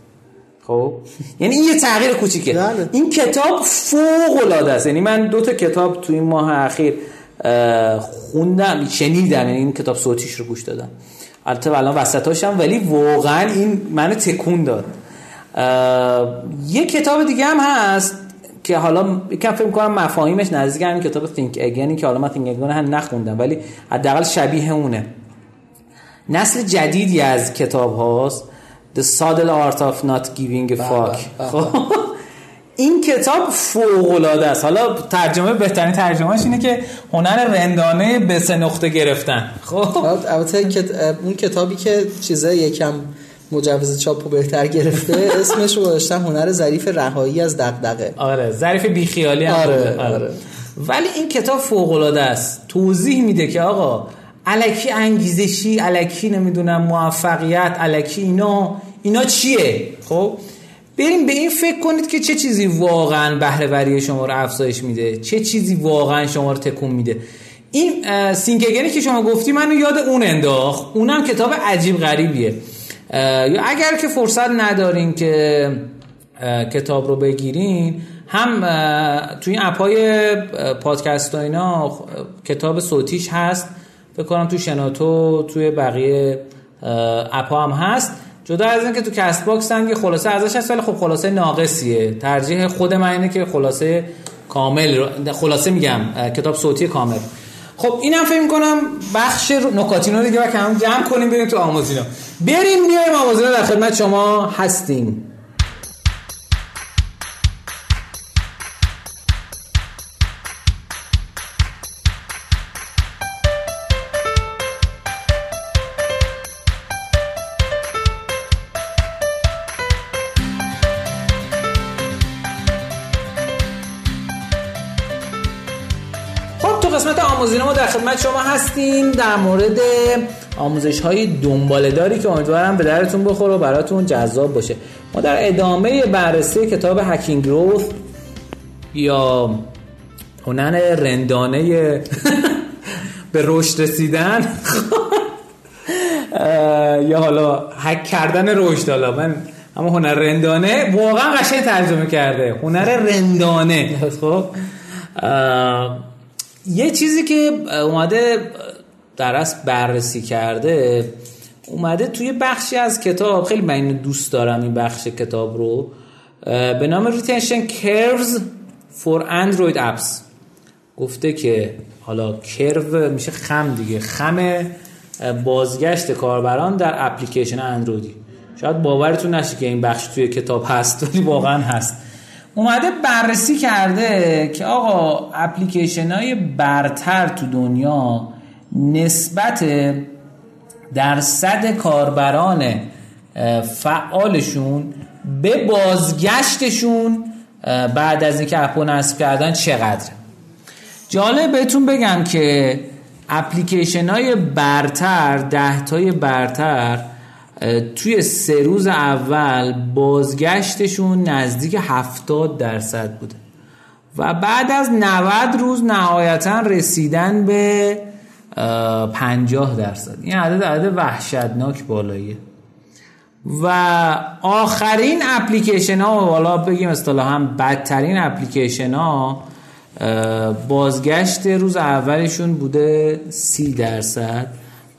[0.67, 0.93] خب؟
[1.39, 2.53] یعنی این یه تغییر کوچیکه.
[2.53, 2.89] بله.
[2.91, 4.87] این کتاب فوق العاده است.
[4.87, 6.93] یعنی من دو تا کتاب تو این ماه اخیر
[8.31, 10.89] خوندم شنیدم یعنی این کتاب صوتیش رو گوش دادم.
[11.45, 14.85] البته الان وسطاشم ولی واقعا این منو تکون داد.
[16.67, 18.17] یه کتاب دیگه هم هست
[18.63, 22.59] که حالا یکم فکر کنم مفاهیمش نزدیک همین کتاب Think Again که حالا من Think
[22.59, 23.57] Again هم نخوندم ولی
[23.91, 25.05] حداقل شبیه اونه.
[26.29, 28.43] نسل جدیدی از کتاب هاست.
[28.95, 31.17] The Subtle Art of Not Giving a Fuck.
[31.37, 31.43] به.
[31.43, 32.04] خب.
[32.76, 34.63] این کتاب فوق العاده است.
[34.63, 36.80] حالا ترجمه بهترین ترجمهش اینه که
[37.13, 39.51] هنر رندانه به سه نقطه گرفتن.
[39.61, 39.97] خب.
[40.28, 40.91] البته کت-
[41.23, 42.93] اون کتابی که چیزه یکم
[43.51, 48.13] مجوز چاپو بهتر گرفته اسمش رو گذاشتن هنر ظریف رهایی از دغدغه.
[48.17, 50.03] آره ظریف بیخیالی هم آره، بوده.
[50.03, 50.30] آره.
[50.78, 52.61] ولی این کتاب فوق العاده است.
[52.67, 54.07] توضیح میده که آقا
[54.45, 60.38] الکی انگیزشی الکی نمی‌دونم موفقیت الکی اینا اینا چیه؟ خب؟
[60.97, 65.17] بریم به این فکر کنید که چه چیزی واقعا بهره وری شما رو افزایش میده
[65.17, 67.17] چه چیزی واقعا شما رو تکون میده.
[67.71, 70.85] این سینکگری که شما گفتی منو یاد اون انداخت.
[70.93, 72.53] اونم کتاب عجیب غریبیه.
[73.13, 75.71] یا اگر که فرصت ندارین که
[76.73, 78.61] کتاب رو بگیرین هم
[79.41, 80.36] توی این app ای
[80.81, 81.99] پادکست و اینا
[82.45, 83.69] کتاب صوتیش هست.
[84.17, 86.39] فکر کنم تو شناتو توی بقیه
[87.31, 88.11] app ا هم هست.
[88.45, 92.11] جدا از اینکه تو Castbox هم یه خلاصه ازش هست ولی خب خلاصه ناقصیه.
[92.11, 94.03] ترجیح خود من اینه که خلاصه
[94.49, 96.01] کامل خلاصه میگم
[96.35, 97.17] کتاب صوتی کامل.
[97.77, 98.77] خب اینم فکر کنم
[99.15, 102.01] بخش نکاتیمونو دیگه و کم جمع کنیم بریم تو آموزش اینا
[102.41, 105.34] بریم میایم آموزینا در خدمت شما هستیم.
[126.95, 129.11] قسمت آموزینا ما در خدمت شما هستیم.
[129.11, 129.79] در مورد
[130.57, 134.75] آموزش های دنباله داری که امیدوارم به درتون بخوره و براتون جذاب باشه.
[135.13, 137.83] ما در ادامه بررسی کتاب هکینگ گروث
[138.93, 139.49] یا
[140.47, 141.61] هنر رندانه
[143.31, 144.47] به رشد رسیدن.
[147.09, 148.89] یا حالا هک کردن رشد.
[148.89, 149.35] حالا من
[149.77, 152.55] اما هنر رندانه واقعا قشنگ ترجمه کرده.
[152.63, 154.09] هنر رندانه.
[154.21, 154.45] خب؟
[156.68, 157.51] یه چیزی که
[157.82, 158.51] اومده
[159.18, 161.13] در اصل بررسی کرده
[161.68, 165.91] اومده توی بخشی از کتاب خیلی من دوست دارم این بخش کتاب رو
[166.45, 168.41] به نام Retention Curves
[169.03, 170.05] for Android Apps.
[170.97, 174.66] گفته که حالا کرو میشه خم دیگه خم
[175.43, 178.16] بازگشت کاربران در اپلیکیشن اندرویدی.
[178.61, 181.97] شاید باورتون نشه که این بخش توی کتاب هست ولی واقعا هست.
[182.55, 188.27] اومده بررسی کرده که آقا اپلیکیشن های برتر تو دنیا
[188.75, 189.65] نسبت
[190.93, 192.63] درصد کاربران
[193.75, 194.93] فعالشون
[195.41, 197.23] به بازگشتشون
[197.95, 200.11] بعد از اینکه اپو نصب کردن چقدر
[201.09, 202.79] جالب بهتون بگم که
[203.29, 206.99] اپلیکیشن های برتر دهتای برتر
[207.95, 213.35] توی سه روز اول بازگشتشون نزدیک 70 درصد بوده.
[214.17, 217.97] و بعد از 90 روز نهایتا رسیدن به
[219.13, 220.17] 50 درصد.
[220.21, 222.37] این عدد عدد وحشتناک بالاییه.
[223.63, 223.67] و
[224.41, 229.43] آخرین اپلیکیشن ها والا بگیم اصطلاحا بدترین اپلیکیشن ها
[230.67, 234.47] بازگشت روز اولشون بوده 30 درصد.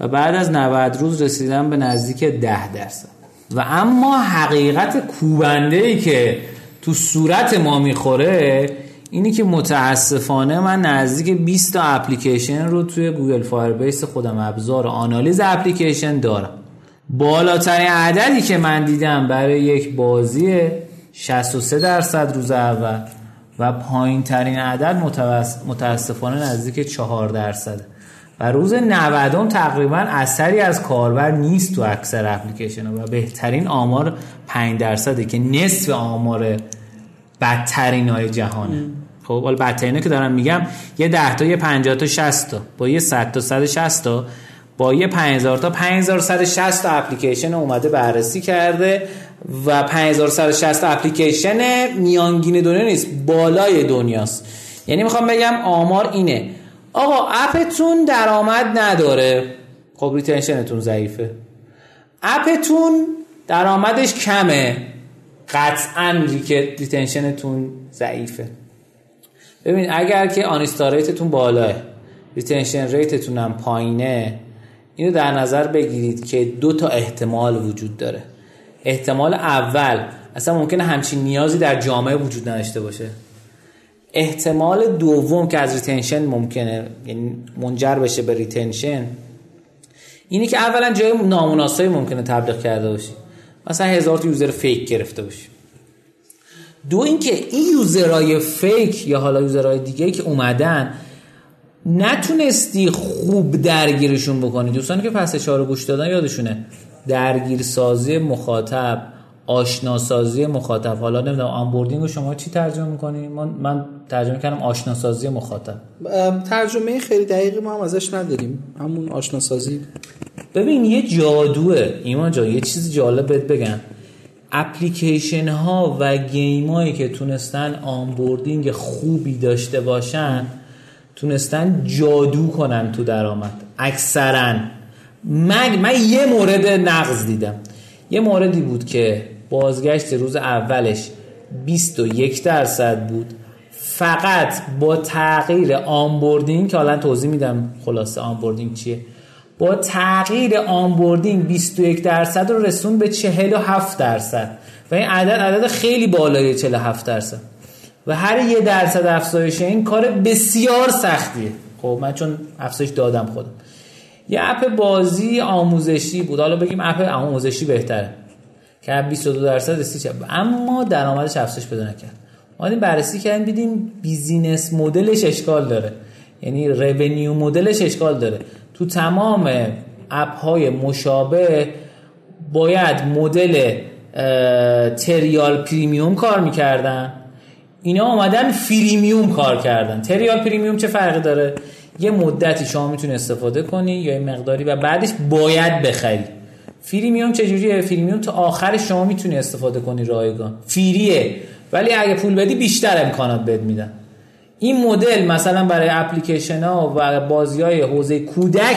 [0.00, 3.08] و بعد از 90 روز رسیدن به نزدیک 10 درصد.
[3.54, 6.38] و اما حقیقت کوبنده ای که
[6.82, 8.70] تو صورت ما می‌خوره
[9.10, 15.40] اینی که متاسفانه من نزدیک 20 تا اپلیکیشن رو توی Google Firebase خودم ابزار آنالیز
[15.44, 16.50] اپلیکیشن دارم.
[17.10, 20.60] بالاترین عددی که من دیدم برای یک بازی
[21.12, 23.00] 63 درصد روز اول
[23.58, 25.02] و پایین ترین عدد
[25.66, 27.80] متاسفانه نزدیک 4 درصد
[28.40, 34.80] و روز 90 تقریبا اثری از کاربر نیست تو اکثر اپلیکیشن و بهترین آمار 5
[34.80, 36.56] درصده که نصف آمار
[37.40, 38.84] بدترین های جهانه.
[39.24, 40.62] خب حالا بدترینه که دارم میگم
[40.98, 42.60] یه 10 تا یه 50 تا 60 تا.
[42.78, 44.24] با یه 100 تا 160 تا
[44.78, 49.08] با یه 5000 تا 5160 تا اپلیکیشن اومده بررسی کرده
[49.66, 54.46] و 5160 اپلیکیشن میانگین دنیا نیست بالای دنیاست.
[54.86, 56.50] یعنی می‌خوام بگم آمار اینه.
[56.96, 59.54] آقا app تون درآمد نداره.
[59.96, 61.30] خب retention تون ضعیفه.
[62.22, 63.06] app تون
[63.46, 64.76] درآمدش کمه.
[65.48, 66.24] قطعا
[66.78, 68.48] retention تون ضعیفه.
[69.64, 71.74] ببین اگر که uninstall rate تون بالاه
[72.36, 74.38] retention rate تون هم پایینه
[74.96, 78.22] اینو در نظر بگیرید که دو تا احتمال وجود داره.
[78.84, 80.04] احتمال اول
[80.36, 83.10] اصلا ممکنه همچین نیازی در جامعه وجود نداشته باشه.
[84.16, 89.06] احتمال دوم که از retention ممکنه یعنی منجر بشه به retention
[90.28, 93.12] اینی که اولا جای نامناسبی ممکنه تبلیغ کرده باشی.
[93.70, 95.48] مثلا هزار user fake گرفته باشی.
[96.90, 100.94] دو اینکه این user های fake یا حالا user های دیگه که اومدن
[101.86, 104.70] نتونستی خوب درگیرشون بکنی.
[104.70, 106.66] دوستانی که پس اشاره گوش دادن یادشونه.
[107.08, 109.15] درگیرسازی مخاطب.
[109.46, 110.98] آشناسازی مخاطب.
[111.00, 115.74] حالا نمی‌دونم onboarding رو شما چی ترجمه می‌کنی؟ من, من ترجمه کردم آشناسازی مخاطب.
[116.50, 118.64] ترجمه خیلی دقیقی ما هم ازش نداریم.
[118.80, 119.80] همون آشناسازی.
[120.54, 121.92] ببین یه جادوه.
[122.04, 123.80] همین جا یه چیز جالب بهت بگم.
[124.52, 130.46] اپلیکیشن ها و game هایی که تونستن onboarding خوبی داشته باشن
[131.16, 133.52] تونستن جادو کنن تو درآمد.
[133.78, 134.54] اکثرا.
[135.24, 137.54] من من یه مورد نقض دیدم.
[138.10, 141.10] یه موردی بود که بازگشت روز اولش
[141.66, 143.26] 21 درصد بود.
[143.70, 149.00] فقط با تغییر onboarding که حالا توضیح میدم خلاصه onboarding چیه.
[149.58, 154.58] با تغییر onboarding 21 درصد رو رسوند به 47 درصد.
[154.90, 157.40] و این عدد عدد خیلی بالای 47 درصد.
[158.06, 161.52] و هر یه درصد افزایش این کار بسیار سختیه.
[161.82, 163.50] خب من چون افزایش دادم خودم.
[164.28, 166.40] یه app بازی آموزشی بود.
[166.40, 168.10] حالا بگیم app آموزشی بهتره.
[168.86, 172.12] که 22 درصد رسید اما درآمدش افزایش پیدا نکرد.
[172.60, 175.92] ما بررسی کردیم دیدیم business model ش اشکال داره.
[176.42, 178.38] یعنی revenue model ش اشکال داره.
[178.74, 179.50] تو تمام
[180.10, 181.68] app های مشابه
[182.52, 183.78] باید مدل
[184.96, 187.12] trial premium کار می‌کردن.
[187.82, 190.02] اینا آمدن freemium کار کردن.
[190.02, 191.54] trial premium چه فرقی داره؟
[191.98, 196.24] یه مدتی شما می‌تونی استفاده کنی یا یه مقداری و بعدش باید بخری.
[196.86, 200.54] freemium چجوریه؟ freemium تا آخر شما می‌تونی استفاده کنی رایگان.
[200.66, 201.36] free ه
[201.72, 203.92] ولی اگه پول بدی بیشتر امکانات بهت میدن.
[204.58, 208.76] این مدل مثلا برای اپلیکیشن ها و بازی های حوزه کودک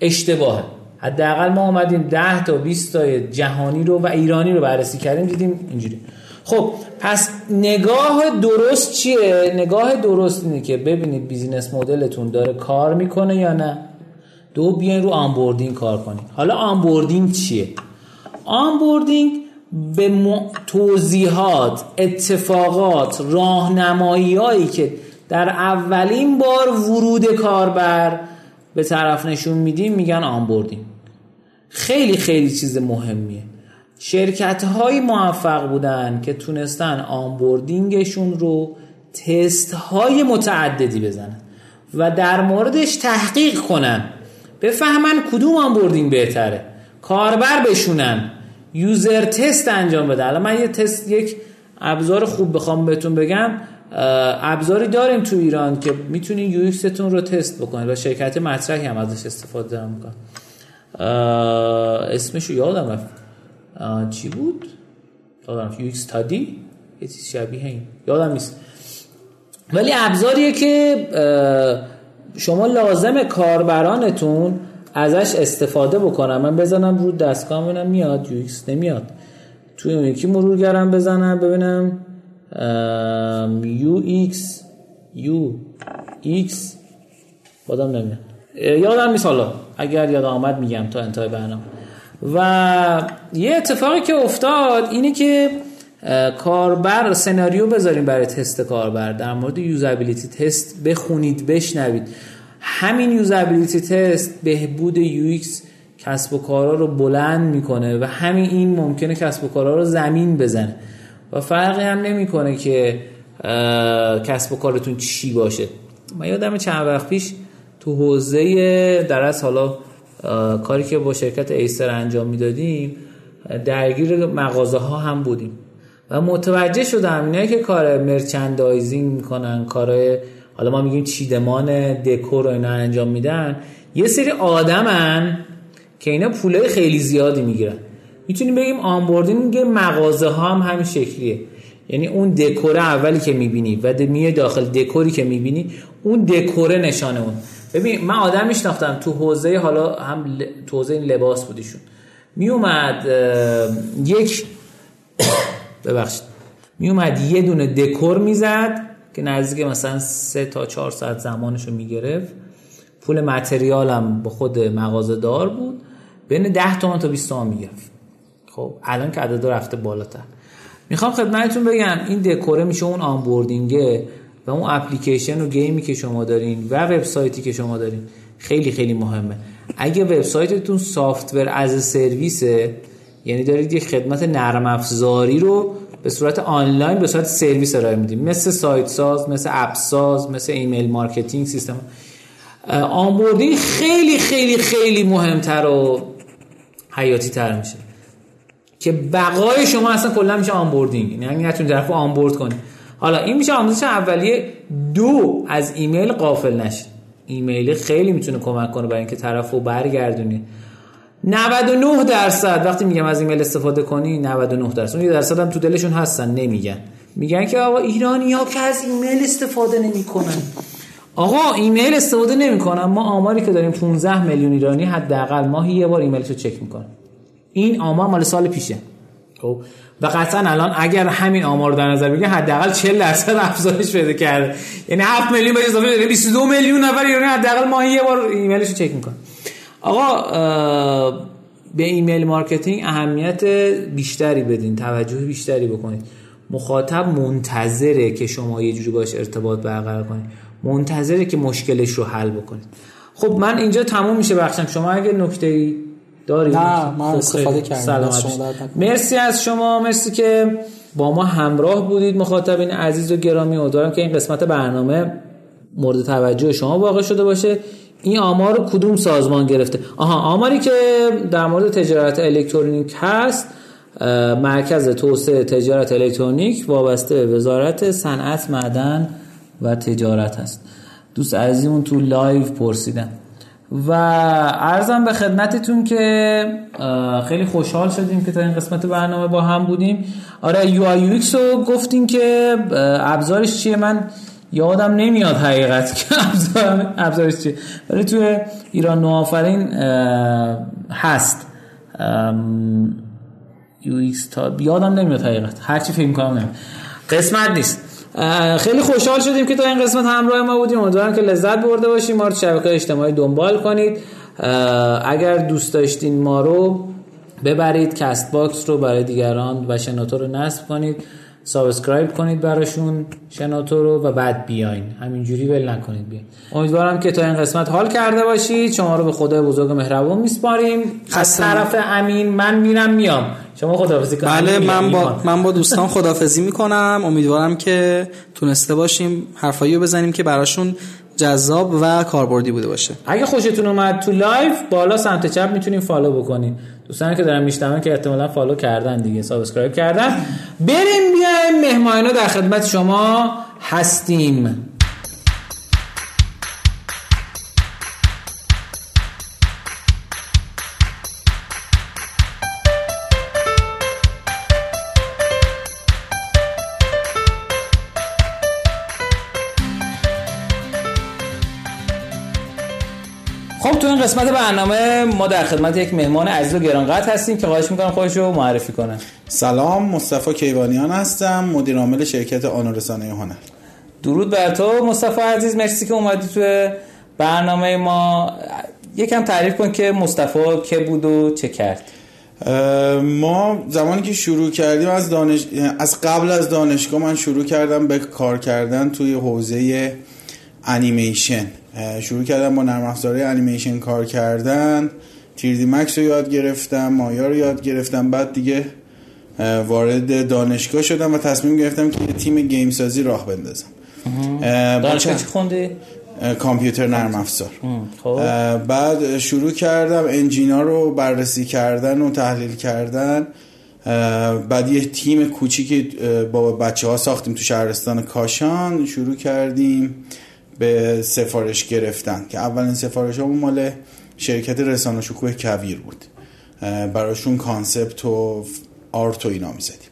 [0.00, 0.62] اشتباهه.
[0.98, 5.60] حداقل ما اومدیم 10 تا 20 تا جهانی رو و ایرانی رو بررسی کردیم دیدیم
[5.70, 6.00] اینجوری.
[6.44, 12.94] خب پس نگاه درست چیه؟ نگاه درست اینه که ببینید business model تون داره کار
[12.94, 13.78] می‌کنه یا نه.
[14.54, 17.68] دو بیاین رو onboarding کار کنید حالا onboarding چیه؟
[18.44, 19.32] onboarding
[19.96, 24.94] به توضیحات اتفاقات راهنمایی هایی که
[25.28, 28.20] در اولین بار ورود کاربر
[28.74, 30.84] به طرف نشون میدیم میگن onboarding.
[31.68, 33.42] خیلی خیلی چیز مهمیه.
[33.98, 38.76] شرکت های موفق بودن که تونستن onboarding شون رو
[39.12, 41.40] تست های متعددی بزنن
[41.94, 44.04] و در موردش تحقیق کنن.
[44.64, 46.64] بفهمن کدوم onboarding بهتره.
[47.02, 48.30] کاربر بشونن.
[48.74, 50.26] user test انجام بده.
[50.26, 51.36] الان من یه تست یک
[51.80, 53.50] ابزار خوب بخوام بهتون بگم.
[54.42, 58.96] ابزاری داریم تو ایران که می‌تونین UI تون رو تست بکنید و شرکت مطرحی هم
[58.96, 60.14] ازش استفاده دارن می‌کنن
[62.10, 63.06] اسمشو یادم رفت.
[64.10, 64.66] چی بود؟
[65.48, 66.58] یادم UX تادی؟
[67.00, 67.82] یه چیز شبیه این.
[68.06, 68.60] یادم نیست.
[69.72, 71.08] ولی ابزاریه که
[72.36, 74.60] شما لازم کاربرانتون
[74.94, 76.40] ازش استفاده بکنم.
[76.40, 78.28] من بزنم رو دستگاه ببینم میاد.
[78.30, 79.02] ایکس نمیاد.
[79.76, 81.98] توی اون یکی مرورگرم بزنم ببینم
[83.64, 84.62] UX
[85.14, 86.76] UX
[87.66, 88.18] یادم نمیاد.
[88.54, 89.52] یادم حالا.
[89.78, 91.62] اگر یاد آمد میگم تا انتهای برنامه.
[92.34, 95.50] و یه اتفاقی که افتاد اینه که
[96.38, 99.12] کاربر سناریو بذاریم برای تست کاربر.
[99.12, 102.08] در مورد usability test بخونید بشنوید.
[102.60, 105.62] همین usability test بهبود UX
[105.98, 110.36] کسب و کارا رو بلند می‌کنه و همین این ممکنه کسب و کارا رو زمین
[110.36, 110.76] بزنه.
[111.32, 113.00] و فرقی هم نمی‌کنه که
[114.24, 115.68] کسب و کارتون چی باشه.
[116.18, 117.32] من یادم چند وقت پیش
[117.80, 119.78] تو حوزه در از حالا
[120.56, 122.96] کاری که با شرکت ایستر انجام می‌دادیم
[123.64, 125.58] درگیر مغازه ها هم بودیم.
[126.14, 130.18] و متوجه شدم اینایی که کار merchandising می‌کنن کار
[130.54, 133.56] حالا ما میگیم چیدمان دکور و اینا انجام میدن
[133.94, 135.38] یه سری آدمن
[136.00, 137.76] که اینا پوله خیلی زیادی می‌گیرن.
[138.28, 141.40] می‌تونیم بگیم onboarding مغازه ها هم همین شکلیه.
[141.88, 145.70] یعنی اون دکور اولی که می‌بینی و میه داخل دکوری که می‌بینی
[146.02, 147.34] اون دکوره نشانه اون.
[147.74, 151.80] ببین من آدم میشناختم تو حوزه حالا هم تو حوزه لباس بودیشون
[152.36, 153.06] میومد
[154.06, 154.44] یک
[155.84, 156.22] ببخشید.
[156.78, 158.80] میومد یه دونه دکور می‌زد
[159.14, 162.32] که نزدیک مثلا سه تا چهار ساعت زمانشو می‌گرفت.
[163.00, 165.80] پول متریال هم با خود مغازه دار بود.
[166.28, 167.90] بین 10 تومن تا 20 تومن می‌گرفت.
[168.50, 170.20] خب الان که عدد رفته بالاتر.
[170.90, 174.08] می‌خوام خدمتتون بگم این دکوره میشه اون onboarding ه
[174.46, 178.02] و اون اپلیکیشن و game ی که شما دارین و وبسایتی که شما دارین.
[178.38, 179.36] خیلی خیلی مهمه.
[179.76, 182.74] اگه وبسایتتون software as a service ه
[183.24, 188.18] یعنی دارید یه خدمت نرم افزاری رو به صورت آنلاین به صورت سرویس ارائه میدیم
[188.18, 191.80] مثل سایت ساز مثل اپ ساز مثل email marketing system.
[192.90, 196.00] onboarding خیلی خیلی خیلی مهمتر و
[196.90, 197.76] حیاتی تر میشه.
[198.78, 201.22] که بقای شما اصلا کلا میشه onboarding.
[201.22, 202.58] یعنی نتونید طرف onboard کنید.
[202.98, 204.52] حالا این میشه آموزش اولیه
[204.94, 206.86] دو از ایمیل غافل نشید
[207.26, 210.42] ایمیل خیلی می‌تونه کمک کنه برای اینکه طرف رو برگردونی.
[211.26, 212.62] 99 درصد.
[212.66, 214.96] وقتی میگم از ایمیل استفاده کنی 99 درصد.
[214.96, 216.78] اون یه درصد هم تو دلشون هستن نمیگن.
[217.16, 220.42] میگن که آقا ایرانی ها که از ایمیل استفاده نمی‌کنن.
[221.16, 222.84] آقا ایمیل استفاده نمی‌کنن.
[222.84, 226.86] ما آماری که داریم 15 میلیون ایرانی حداقل ماهی یه بار ایمیلش رو چک می‌کنن.
[227.52, 228.76] این آمار مال سال پیشه.
[229.40, 229.62] خب؟
[230.02, 234.12] و قطعا الان اگر همین آمار رو در نظر بگیریم حداقل 40 درصد افزایش پیدا
[234.12, 234.54] کرده.
[234.88, 238.74] یعنی 7 میلیون به اضافه 22 میلیون نفر ایرانی حداقل ماهی یه بار ایمیلش رو
[238.74, 239.14] چک می‌کنن.
[239.84, 241.20] آقا
[241.74, 243.44] به email marketing اهمیت
[243.94, 246.02] بیشتری بدین توجه بیشتری بکنید
[246.50, 250.24] مخاطب منتظره که شما یه جوری باش ارتباط برقرار کنید
[250.62, 252.64] منتظره که مشکلش رو حل بکنید
[253.14, 254.66] خب من اینجا تموم میشه بخشم.
[254.66, 255.76] شما اگه نکته ای
[256.26, 258.10] داری؟ نه من خب استفاده کردم.
[258.76, 259.80] مرسی از شما.
[259.80, 260.58] مرسی که
[260.96, 263.56] با ما همراه بودید مخاطبین عزیز و گرامی.
[263.56, 265.12] امیدوارم که این قسمت برنامه
[265.76, 267.58] مورد توجه شما واقع شده باشه.
[268.04, 270.70] این آمار رو کدوم سازمان گرفته؟ آها آماری که
[271.30, 273.48] در مورد تجارت الکترونیک هست
[274.42, 279.08] مرکز توسعه تجارت الکترونیک وابسته وزارت صنعت معدن
[279.62, 280.64] و تجارت هست.
[281.14, 283.08] دوست عزیزمون تو live پرسیدن.
[283.88, 283.92] و
[284.60, 286.44] عرضم به خدمتتون که
[287.28, 290.04] خیلی خوشحال شدیم که تا این قسمت برنامه با هم بودیم.
[290.42, 292.56] آره UI رو گفتیم که
[293.00, 294.04] ابزارش چیه؟ من
[294.54, 296.04] یادم نمیاد حقیقت که
[296.98, 297.54] ابزارش چیه.
[297.90, 298.38] ولی توی
[298.72, 299.72] ایران نوآفرین
[300.90, 301.46] هست.
[303.82, 305.58] UX تا یادم نمیاد حقیقت.
[305.62, 306.54] هرچی فکر کنم نمیاد.
[307.10, 307.80] قسمت نیست.
[308.58, 310.80] خیلی خوشحال شدیم که تا این قسمت همراه ما بودیم.
[310.80, 312.16] امیدوارم که لذت برده باشیم.
[312.16, 313.98] ما رو شبکه اجتماعی دنبال کنید.
[315.04, 316.88] اگر دوست داشتین ما رو
[317.44, 317.94] ببرید.
[317.94, 321.04] کست باکس رو برای دیگران و شنوتو رو نصب کنید.
[321.44, 324.84] subscribe کنید براشون شنوتو رو و بعد بیاین.
[325.00, 326.08] همینجوری ول نکنید.
[326.08, 326.24] بیاین.
[326.52, 328.72] امیدوارم که تا این قسمت حال کرده باشید.
[328.72, 330.78] شما رو به خدای بزرگ مهربون میسپاریم.
[331.12, 333.24] از طرف امین من میرم میام.
[333.60, 334.32] شما خدافزی کنید.
[334.32, 337.02] بله من با من با دوستان خدافزی می‌کنم.
[337.04, 340.76] امیدوارم که تونسته باشیم حرفایی رو بزنیم که براشون
[341.16, 342.94] جذاب و کاربردی بوده باشه.
[343.06, 346.56] اگه خوشتون اومد تو live بالا سمت چپ می‌تونین follow بکنین.
[346.88, 350.26] دوستانی که دارن میشنون که احتمالا follow کردن دیگه subscribe کردن.
[350.60, 354.68] بریم بیایم مهمانینا در خدمت شما هستیم.
[374.04, 378.16] قسمت برنامه ما در خدمت یک مهمان عزیز و گرانقدر هستیم که خواهش می‌کنم خودش
[378.16, 378.98] رو معرفی کنه.
[379.28, 383.34] سلام مصطفی کیوانیان هستم مدیر عامل شرکت آنو رسانه هنر.
[384.02, 386.68] درود بر تو مصطفی عزیز مرسی که اومدی تو
[387.18, 388.32] برنامه ما.
[388.96, 391.82] یکم تعریف کن که مصطفی که بود و چه کرد؟
[393.02, 395.46] ما زمانی که شروع کردیم از دانش
[395.78, 399.92] از قبل از دانشگاه من شروع کردم به کار کردن توی حوزه
[400.64, 401.46] انیمیشن
[402.00, 404.90] شروع کردم با نرم افزارهای انیمیشن کار کردن.
[405.36, 408.10] تیردی مکس رو یاد گرفتم مایا رو یاد گرفتم.
[408.10, 408.66] بعد دیگه
[409.68, 413.66] وارد دانشگاه شدم و تصمیم گرفتم که تیم گیم سازی راه بندازم.
[414.80, 415.70] دانشگاه چی خوندی؟
[416.38, 417.50] کامپیوتر نرم افزار.
[418.04, 418.16] خب.
[418.66, 423.26] بعد شروع کردم انجینا رو بررسی کردن و تحلیل کردن.
[424.48, 425.82] بعد یه تیم کوچیکی
[426.32, 428.86] با بچه ها ساختیم تو شهرستان کاشان.
[428.86, 429.94] شروع کردیم.
[430.58, 432.26] به سفارش گرفتن.
[432.28, 433.70] که اولین سفارش همون مال
[434.16, 436.04] شرکت رسانه شکوه کویر بود.
[436.92, 438.44] براشون concept و
[438.92, 439.88] art و اینا می‌زدیم.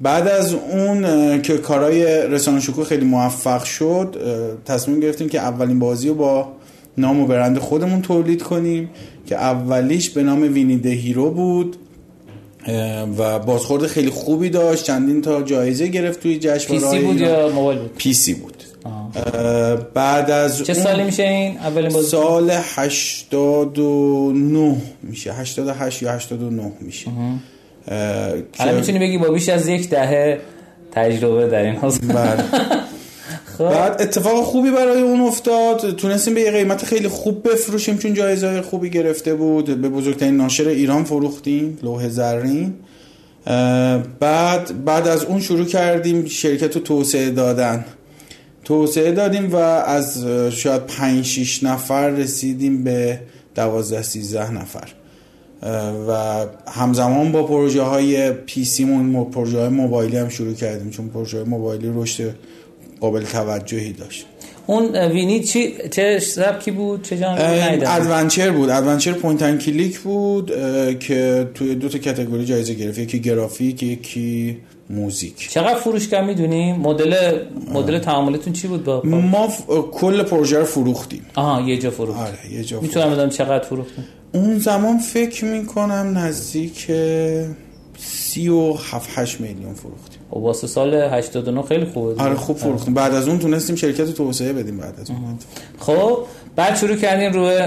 [0.00, 1.02] بعد از اون
[1.42, 4.16] که کارهای رسانه شکوه خیلی موفق شد
[4.66, 6.52] تصمیم گرفتیم که اولین بازی رو با
[6.98, 8.90] نام و برند خودمون تولید کنیم
[9.26, 11.76] که اولیش به نام وینیده هیرو بود.
[13.18, 14.84] و بازخورد خیلی خوبی داشت.
[14.84, 18.59] چندین تا جایزه گرفت توی جشنواره پی سی بود یا موبایل بود؟ پی سی بود.
[19.94, 25.32] بعد از چه سالی میشه این اولین بازی؟ سال 89 میشه.
[25.32, 27.10] 88 یا 89 میشه.
[28.58, 30.40] حالا می‌تونی بگی با بیش از یک دهه
[30.92, 32.00] تجربه در این حوزه.
[32.00, 32.44] بله.
[33.70, 35.96] بعد اتفاق خوبی برای اون افتاد.
[35.96, 39.80] تونستیم به یه قیمت خیلی خوب بفروشیم چون جایزه خوبی گرفته بود.
[39.80, 42.74] به بزرگترین ناشر ایران فروختیم لوح زرین.
[44.20, 47.84] بعد بعد از اون شروع کردیم شرکت رو توسعه دادن.
[48.64, 53.20] توسعه دادیم و از شاید 5 6 نفر رسیدیم به
[53.54, 54.88] 12 13 نفر.
[56.08, 61.36] و همزمان با پروژه های PC مون پروژه های موبایلی هم شروع کردیم چون پروژه
[61.36, 62.34] های موبایلی رشد
[63.00, 64.26] قابل توجهی داشت.
[64.66, 67.26] اون وینی چی چه سبکی بود؟ چه
[67.86, 68.70] ادونچر بود.
[68.70, 70.46] adventure point click بود
[70.98, 72.98] که توی دو تا کاتگوری جایزه گرفت.
[72.98, 74.56] یکی گرافیک یکی
[74.90, 75.50] موزیک.
[75.50, 77.38] چقدر فروش کم می‌دونی؟ مدل
[77.72, 79.48] مدل تعاملتون چی بود با, ما
[79.92, 81.22] کل پروژه رو فروختیم.
[81.34, 82.20] آها یه جا فروخت.
[82.20, 86.90] آره یه جا می‌تونم بدونم چقدر فروختیم اون زمان فکر می‌کنم نزدیک
[87.98, 90.20] سی و هفت هشت میلیون فروختیم.
[90.30, 92.94] و خب، واسه سال 89 خیلی خوبه آره خوب فروختیم.
[92.94, 95.18] بعد از اون تونستیم شرکت توسعه بدیم بعد از اون.
[95.78, 96.18] خب
[96.56, 97.58] بعد شروع کردیم روی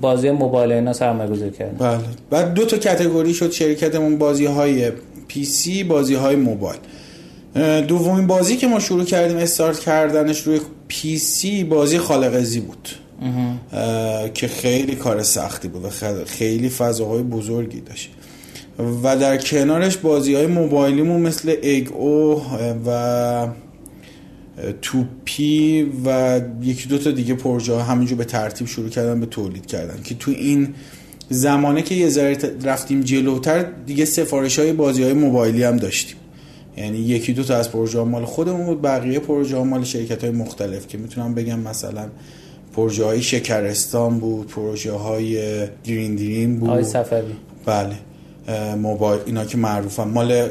[0.00, 1.98] بازی موبایل اینا سرمایه گذاری کردیم بله.
[2.30, 4.90] بعد دو تا category شد شرکتمون بازی های
[5.28, 6.78] PC بازی های موبایل
[7.88, 12.88] دومین بازی که ما شروع کردیم استارت کردنش روی PC بازی خالقزی بود.
[14.34, 15.90] که خیلی کار سختی بود و
[16.26, 18.10] خیلی فضاهای بزرگی داشت.
[19.02, 22.42] و در کنارش بازی های موبایلیمون مثل ایگ او
[22.86, 23.48] و
[24.82, 30.02] توپی و یکی دو تا دیگه پروژه همینجور به ترتیب شروع کردن به تولید کردن.
[30.04, 30.74] که تو این
[31.30, 36.16] زمانه که یه ذره رفتیم جلوتر دیگه سفارش های بازی های موبایلی هم داشتیم.
[36.76, 40.86] یعنی یکی دو تا از پروژه مال خودمون بود بقیه پروژه مال شرکت های مختلف
[40.86, 42.08] که می‌تونم بگم مثلا
[42.72, 46.70] پروژه های شکرستان بود پروژه های درین درین بود.
[46.70, 47.94] آی سفری بله.
[48.76, 50.08] موبایل اینا که معروفن.
[50.08, 50.48] مال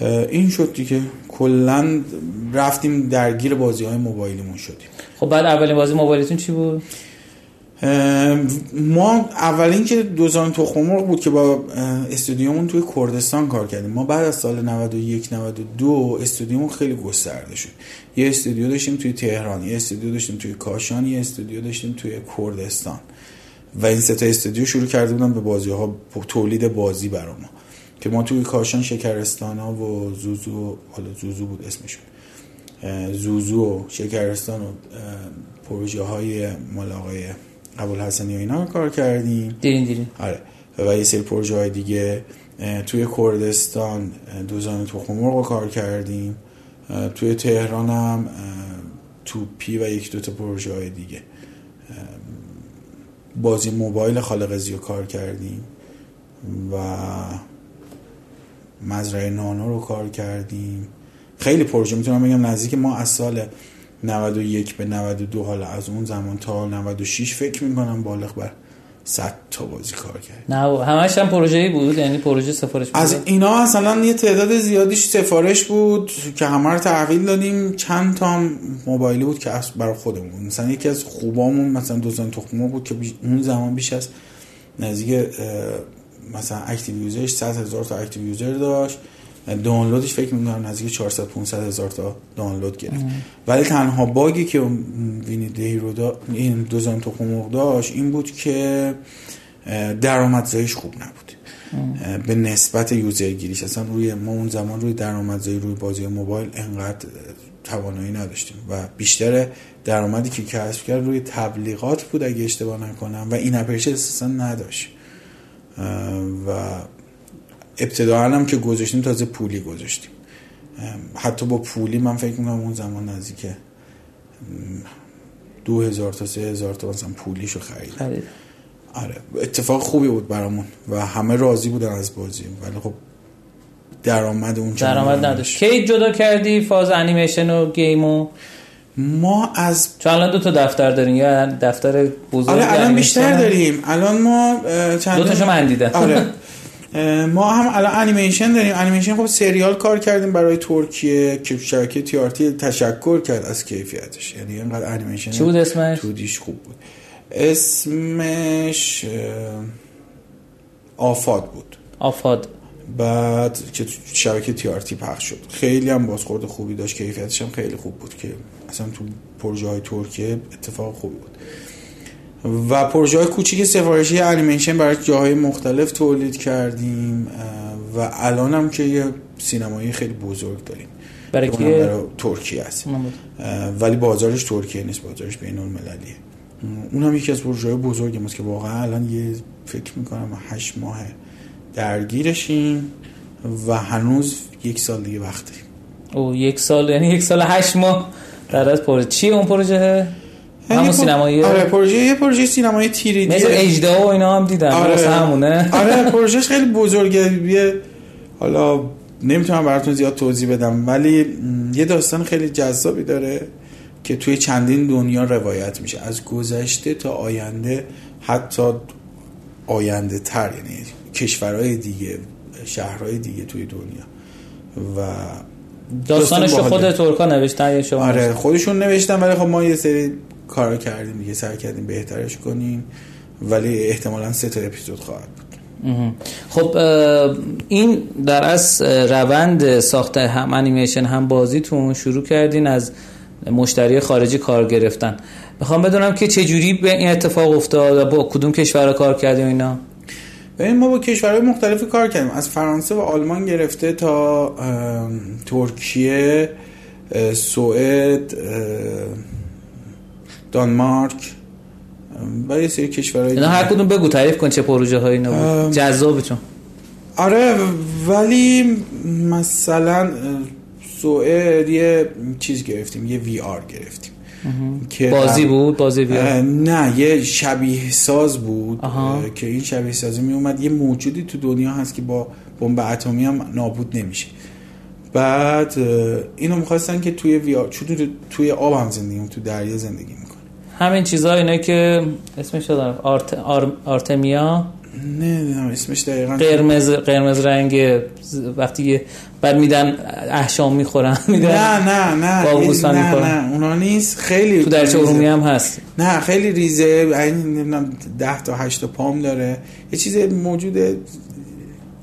[0.01, 1.01] این شد دیگه.
[1.27, 2.01] کلا
[2.53, 4.87] رفتیم درگیر بازی های موبایلیمون شدیم.
[5.19, 6.83] خب بعد اولین بازی موبایلتون چی بود؟
[8.73, 11.65] ما اولین که دوزان تخم بود که با
[12.11, 13.89] استودیومون توی کردستان کار کردیم.
[13.89, 17.69] ما بعد از سال 91 92 استودیومون خیلی گسترده شد.
[18.17, 22.99] یه استودیو داشتیم توی تهران یه استودیو داشتیم توی کاشان یه استودیو داشتیم توی کردستان.
[23.75, 25.95] و این سه تا استودیو شروع کرده بودن به بازی ها
[26.27, 27.49] تولید بازی برای ما.
[28.01, 32.01] که ما توی کاشان شکرستان ها و زوزو حالا زوزو بود اسمشون
[33.11, 34.65] زوزو و شکرستان و
[35.69, 37.25] پروژه های مال آقای
[37.99, 39.55] حسنی و اینا کار کردیم.
[39.61, 40.07] دیرین دیرین.
[40.19, 40.41] آره.
[40.77, 42.25] و یه سری پروژه های دیگه
[42.85, 44.11] توی کردستان
[44.47, 46.35] دوزان تخم مرغ کار کردیم.
[47.15, 48.29] توی تهران هم
[49.25, 51.21] توپی و یک دوتا پروژه های دیگه.
[53.41, 55.63] بازی موبایل خالق کار کردیم.
[56.71, 56.75] و
[58.87, 60.87] مزرعه نانو رو کار کردیم.
[61.37, 61.95] خیلی پروژه.
[61.95, 63.41] می‌تونم بگم نزدیک ما از سال
[64.03, 68.51] 91 به 92 حالا از اون زمان تا 96 فکر می‌کنم بالغ بر
[69.03, 72.97] 100 تا بازی کار کرد نه همش هم پروژه‌ای بود یعنی پروژه سفارش بود.
[72.97, 77.75] از اینا مثلا یه تعداد زیادیش سفارش بود که همه رو تحویل دادیم.
[77.75, 78.41] چند تا
[78.85, 80.45] موبایلی بود که برای خودمون.
[80.45, 84.07] مثلا یکی از خوبامون مثلا دوزان تخمه بود که اون زمان بیش از
[84.79, 85.25] نزدیک
[86.33, 88.99] مثلا active user ش 100 هزار تا active user داشت.
[89.63, 93.05] دانلودش فکر می‌کنم نزدیک 400 500 هزار تا دانلود گرفت.
[93.47, 98.93] ولی تنها bug ی که وینی هیرو دا این دوزان تخم داشت این بود که
[100.01, 101.31] درآمدزاییش خوب نبود.
[102.27, 103.63] به نسبت user گیریش.
[103.63, 107.07] اصلا روی ما اون زمان روی درآمدزایی روی بازی موبایل انقدر
[107.63, 109.47] توانایی نداشتیم و بیشتر
[109.85, 114.89] درآمدی که کسب کرد روی تبلیغات بود اگه اشتباه نکنم و این اپریش اصلا نداشت.
[116.47, 116.51] و
[117.77, 120.11] ابتدا هم که گذاشتیم تازه پولی گذاشتیم.
[121.15, 123.45] حتی با پولی من فکر می‌کنم اون زمان نزدیک
[125.65, 128.23] دو هزار تا سه هزار تا مثلا پولیشو خرید خرید
[128.93, 132.43] آره اتفاق خوبی بود برامون و همه راضی بودن از بازی.
[132.61, 132.93] ولی خب
[134.03, 135.63] درآمد اون درآمد نداشت.
[135.63, 138.27] کی جدا کردی؟ فاز انیمیشن و گیمو
[138.97, 143.83] ما از چون الان دو تا دفتر داریم یا دفتر بزرگ آره الان بیشتر داریم.
[143.87, 144.61] الان ما
[144.99, 146.25] چند دو تاشو من دیدم آره.
[147.35, 148.73] ما هم الان انیمیشن داریم.
[148.75, 154.35] انیمیشن خب سریال کار کردیم برای ترکیه که شبکه تیارتی تشکر کرد از کیفیتش.
[154.35, 156.75] یعنی اینقدر انیمیشن چی بود اسمش؟ تودیش خوب بود.
[157.31, 159.05] اسمش
[160.97, 161.75] آفاد بود.
[161.99, 162.47] آفاد.
[162.97, 165.45] بعد که شبکه تیارتی پخش شد.
[165.49, 168.33] خیلی هم بازخورد خوبی داشت کیفیتش هم خیلی خوب بود که
[168.69, 169.05] اصلا تو
[169.39, 171.37] پروژه های ترکیه اتفاق خوبی بود.
[172.69, 177.27] و پروژه های کوچیک سفارشی انیمیشن برای جاهای مختلف تولید کردیم
[177.97, 179.05] و الان هم که یه
[179.37, 180.87] سینمایی خیلی بزرگ داریم.
[181.31, 182.85] برای برای ترکیه است.
[183.79, 186.15] ولی بازارش ترکیه نیست بازارش بین المللیه.
[186.91, 189.35] اون هم یکی از پروژه های ماست که واقعا الان یه
[189.65, 191.05] فکر می‌کنم هشت ماه
[191.73, 192.91] درگیرشیم
[193.67, 195.63] و هنوز یک سال دیگه وقت داریم.
[196.13, 198.09] او یک سال یعنی یک سال هشت ماه
[198.49, 199.07] در از پروژه.
[199.07, 200.07] چی اون پروژه؟
[200.69, 205.09] همون سینمایی آره پروژه یه پروژه سینمایی تیری مثل اجده و اینا هم دیدم آره.
[205.09, 205.69] همونه.
[205.71, 207.81] آره پروژهش خیلی بزرگه.
[208.39, 208.83] حالا
[209.23, 211.25] نمی‌تونم براتون زیاد توضیح بدم ولی
[211.73, 213.47] یه داستان خیلی جذابی داره
[214.03, 215.99] که توی چندین دنیا روایت میشه.
[215.99, 217.85] از گذشته تا آینده
[218.21, 218.63] حتی
[219.67, 222.19] آینده تر یعنی کشورهای دیگه
[222.65, 224.03] شهرهای دیگه توی دنیا.
[224.97, 225.07] و
[226.07, 230.11] داستانش خود ترکا نوشتن یا شما آره خودشون نوشتن ولی خب ما یه سری
[230.47, 232.83] کار کردیم دیگه سر کردیم بهترش کنیم.
[233.41, 235.51] ولی احتمالا سه تا اپیزود خواهد بود.
[236.49, 236.77] خب
[237.67, 242.91] این در از روند ساخت هم انیمیشن هم بازیتون شروع کردین از
[243.51, 245.17] مشتری خارجی کار گرفتن.
[245.59, 249.79] می‌خوام بدونم که چه جوری به این اتفاق افتاد با کدوم کشور کار کردیم اینا؟
[250.59, 252.31] ببین ما با کشورهای مختلفی کار کردیم.
[252.31, 254.55] از فرانسه و آلمان گرفته تا
[255.45, 256.49] ترکیه
[257.33, 258.33] سوئد
[260.51, 261.31] دانمارک.
[262.49, 266.37] و یه سری کشورهای اینا هر کدوم بگو تعریف کن چه پروژه هایی نبود جذابتون.
[267.15, 267.55] آره
[268.07, 268.77] ولی
[269.29, 270.11] مثلا
[271.01, 272.09] سوئد یه
[272.39, 274.10] چیز گرفتیم یه وی آر گرفتیم.
[274.89, 278.79] که بازی بود؟ بازی وی آر نه یه شبیه ساز بود
[279.35, 282.27] که این شبیه سازی می اومد یه موجودی تو دنیا هست که با
[282.59, 284.27] بمب اتمی هم نابود نمیشه.
[285.13, 285.73] بعد
[286.35, 290.37] اینو می‌خواستن که توی وی آر چون توی آب هم زندگی تو دریا زندگی می‌کنه.
[290.79, 292.05] همین چیزا اینا که
[292.37, 292.99] اسمش دارم.
[293.03, 293.33] آرت...
[293.33, 293.73] آر...
[293.85, 294.65] آرتمیا
[295.19, 298.01] نه نه اسمش دقیقا قرمز قرمز رنگ
[298.57, 299.01] وقتی
[299.41, 299.97] بعد میدن
[300.29, 305.25] احشام می‌خورن میدن نه نه نه نه نه, نه اونا نیست خیلی تو درچه ارومی
[305.25, 305.81] هم هست.
[305.97, 307.89] نه خیلی ریزه این نمی‌دونم
[308.19, 309.57] 10 تا 8 تا پام داره.
[309.91, 310.77] یه چیز موجود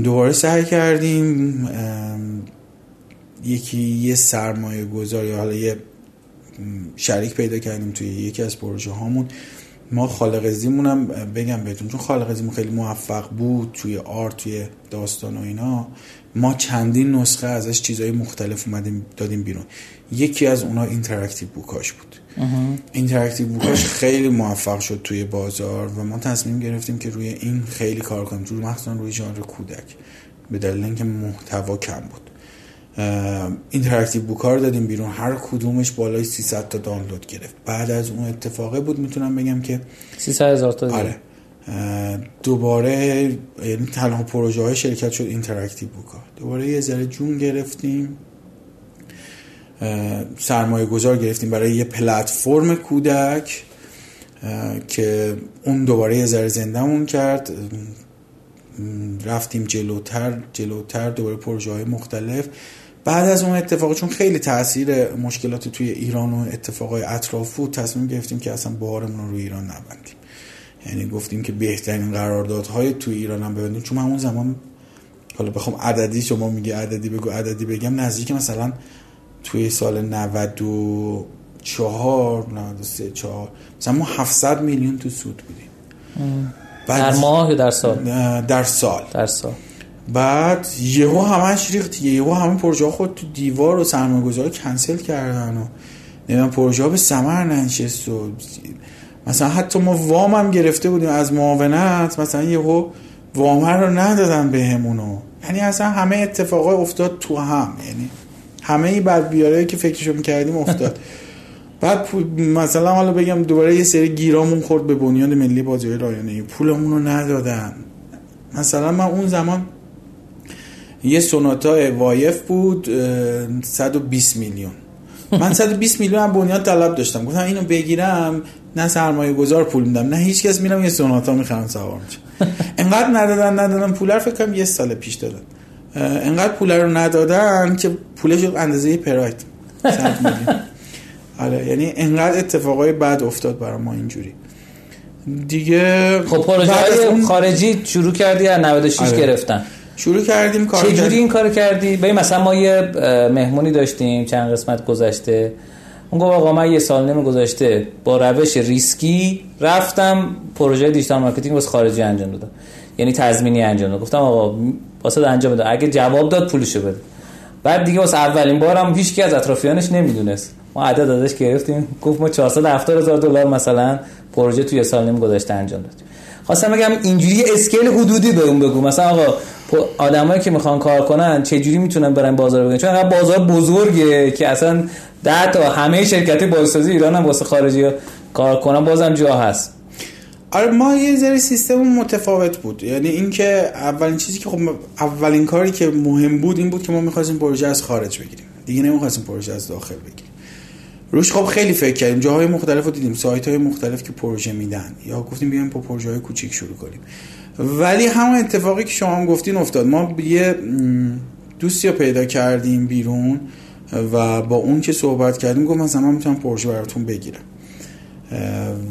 [0.03, 1.69] دوباره سعی کردیم
[3.45, 5.77] یکی یه سرمایه گذار یا حالا یه
[6.95, 9.27] شریک پیدا کردیم توی یکی از پروژه هامون.
[9.91, 15.41] ما خالقزیمون هم بگم بهتون چون خالقزیمون خیلی موفق بود توی آرت توی داستان و
[15.41, 15.87] اینا
[16.35, 19.63] ما چندین نسخه ازش چیزهای مختلف اومدیم دادیم بیرون.
[20.11, 22.15] یکی از اونها interactive book اش بود.
[22.91, 27.63] interactive book اش خیلی موفق شد توی بازار و ما تصمیم گرفتیم که روی این
[27.63, 28.43] خیلی کار کنیم.
[28.45, 29.95] روی مخصوصا روی ژانر کودک
[30.51, 32.24] به دلیل اینکه محتوا کم بود.
[33.69, 35.09] interactive book ار دادیم بیرون.
[35.09, 37.55] هر کدومش بالای 300 تا دانلود گرفت.
[37.65, 39.81] بعد از اون اتفاقه بود می‌تونم بگم که
[40.17, 41.15] 300 هزار تا آره.
[42.43, 42.91] دوباره
[43.65, 48.17] یعنی تنها پروژه های شرکت شد interactive book ار دوباره یه ذره جون گرفتیم.
[50.37, 53.63] سرمایه گذار گرفتیم برای یه پلتفرم کودک
[54.87, 57.51] که اون دوباره یه ذره زندهمون کرد.
[59.25, 62.47] رفتیم جلوتر جلوتر دوباره پروژه های مختلف.
[63.05, 68.07] بعد از اون اتفاق چون خیلی تاثیر مشکلات توی ایران و اتفاقای اطراف بود تصمیم
[68.07, 70.15] گرفتیم که اصلا بارمون رو روی ایران نبندیم.
[70.85, 73.81] یعنی گفتیم که بهترین قراردادهای توی ایران هم ببندیم.
[73.81, 74.55] چون همون زمان
[75.37, 78.73] حالا بخوام عددی شما میگه عددی بگو عددی بگم نزدیک مثلا
[79.43, 83.49] توی سال 94 93 4
[83.79, 85.69] مثلا ما 700 میلیون تو سود بودیم.
[86.87, 87.95] در ماه یا در سال؟
[88.41, 89.03] در سال.
[89.13, 89.53] در سال.
[90.13, 95.65] بعد یهو همش ریخت یهو همه پروژه خود تو دیوار و سرمایه‌گذار کنسل کردن و
[96.29, 98.31] نمی‌دونم پروژه به ثمر ننشست و
[99.27, 102.87] مثلا حتی ما وام هم گرفته بودیم از معاونت مثلا یهو
[103.35, 107.73] وام رو ندادن بهمونو یعنی اصلا همه اتفاقای افتاد تو هم.
[107.87, 108.09] یعنی
[108.63, 110.99] همه ای بعد بیاره که فکرشو می‌کردیم افتاد.
[111.81, 116.91] بعد مثلا حالا بگم دوباره یه سری گیرامون خورد به بنیاد ملی بازی رایانه پولمون
[116.91, 117.73] رو ندادن.
[118.57, 119.65] مثلا من اون زمان
[121.05, 122.89] یه سوناتا وایف بود
[123.63, 124.71] 120 میلیون.
[125.31, 127.25] من 120 میلیون هم بنیاد طلب داشتم.
[127.25, 128.41] گفتم اینو بگیرم
[128.75, 132.51] نه سرمایه گذار پول میدم نه هیچ کس میرم یه سوناتا می‌خرم سوار میشم.
[132.77, 135.41] انقدر ندادن ندادن پول رو فکر کنم یه سال پیش دادن.
[135.95, 139.35] انقدر پول رو ندادن که پولش اندازه پراید
[141.39, 144.33] آره یعنی انقدر اتفاقای بد افتاد برای ما اینجوری.
[145.47, 149.17] دیگه خب پروژه خارجی شروع کردی یا 96 آره.
[149.17, 149.65] گرفتن؟
[149.95, 152.91] شروع کردیم کار چجوری این کار کردی؟ ببین مثلا ما یه
[153.33, 155.53] مهمونی داشتیم چند قسمت گذشته.
[156.11, 161.55] اون گفت آقا من یه سال نمی گذاشته با روش ریسکی رفتم پروژه digital marketing
[161.55, 162.49] واسه خارجی انجام دادم.
[162.97, 164.01] یعنی تضمینی انجام دادم.
[164.01, 164.55] گفتم آقا
[165.03, 165.69] واسه انجام بده.
[165.69, 166.97] اگه جواب داد پولشو بده.
[167.63, 170.55] بعد دیگه واسه اولین بارم هیچ کی از اطرافیانش نمی‌دونست.
[170.75, 171.87] ما عدد ازش گرفتیم.
[172.01, 173.99] گفت ما 470 هزار دلار مثلا
[174.35, 176.07] پروژه توی سال نمی گذاشته انجام دادیم.
[176.45, 178.81] خواستم بگم اینجوری اسکیل حدودی به اون بگو.
[178.81, 179.33] مثلا آقا
[179.97, 184.47] آدمایی که می‌خوان کار کنن چه جوری می‌تونن برن بازار بگن چون بازار بزرگه که
[184.47, 184.83] اصلا
[185.23, 187.89] ده تا همه شرکت بازسازی ایران هم واسه خارجی
[188.33, 189.73] کار کنن بازم جا هست.
[190.51, 192.83] آره ما یه ذره سیستم متفاوت بود.
[192.83, 194.59] یعنی اینکه اولین چیزی که خب
[194.99, 198.45] اولین کاری که مهم بود این بود که ما می‌خواستیم پروژه از خارج بگیریم.
[198.65, 200.31] دیگه نمی‌خواستیم پروژه از داخل بگیریم.
[201.15, 202.19] روش خب خیلی فکر کردیم.
[202.19, 203.13] جاهای مختلف رو دیدیم.
[203.13, 204.95] سایت های مختلف که پروژه میدن.
[205.05, 206.99] یا گفتیم بیایم با پروژه های کوچیک شروع کنیم.
[207.59, 209.87] ولی همون اتفاقی که شما هم گفتین افتاد.
[209.87, 210.55] ما یه
[211.59, 213.39] دوستی پیدا کردیم بیرون
[214.13, 217.41] و با اون که صحبت کردیم گفت مثلا من می‌تونم پروژه براتون بگیرم.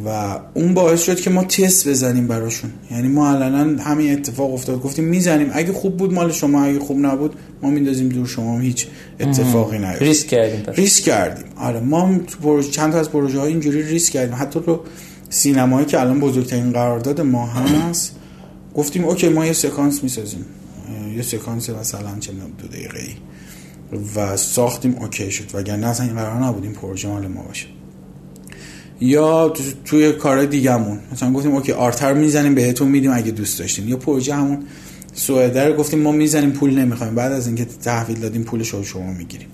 [0.06, 2.70] و اون باعث شد که ما تست بزنیم براشون.
[2.90, 4.82] یعنی ما الان همین اتفاق افتاد.
[4.82, 5.50] گفتیم می‌زنیم.
[5.52, 8.26] اگه خوب بود مال شما اگه خوب نبود ما میندازیم دور.
[8.26, 8.86] شما هم هیچ
[9.20, 10.02] اتفاقی نیفتاد.
[10.02, 11.44] ریسک کردیم ریسک کردیم.
[11.56, 12.20] آره ما
[12.70, 14.34] چند تا از پروژه های اینجوری ریسک کردیم.
[14.38, 14.80] حتی رو
[15.30, 18.16] سینمایی که الان بزرگترین قرارداد ما هست
[18.74, 20.44] گفتیم OK ما یه سکانس می‌سازیم.
[21.16, 23.14] یه سکانس مثلا چه دو دقیقه ای
[24.16, 25.54] و ساختیم OK شد.
[25.54, 27.66] وگرنه اصلا این قرار نبود این پروژه مال ما باشه.
[29.00, 29.52] یا
[29.84, 30.98] توی کار دیگهمون.
[31.12, 33.88] مثلا گفتیم OK art تر می‌زنیم بهتون میدیم اگه دوست داشتین.
[33.88, 34.58] یا پروژه همون
[35.12, 37.14] سوئدر گفتیم ما می‌زنیم پول نمی‌خوایم.
[37.14, 39.48] بعد از اینکه تحویل دادیم پولش رو شما می‌گیریم.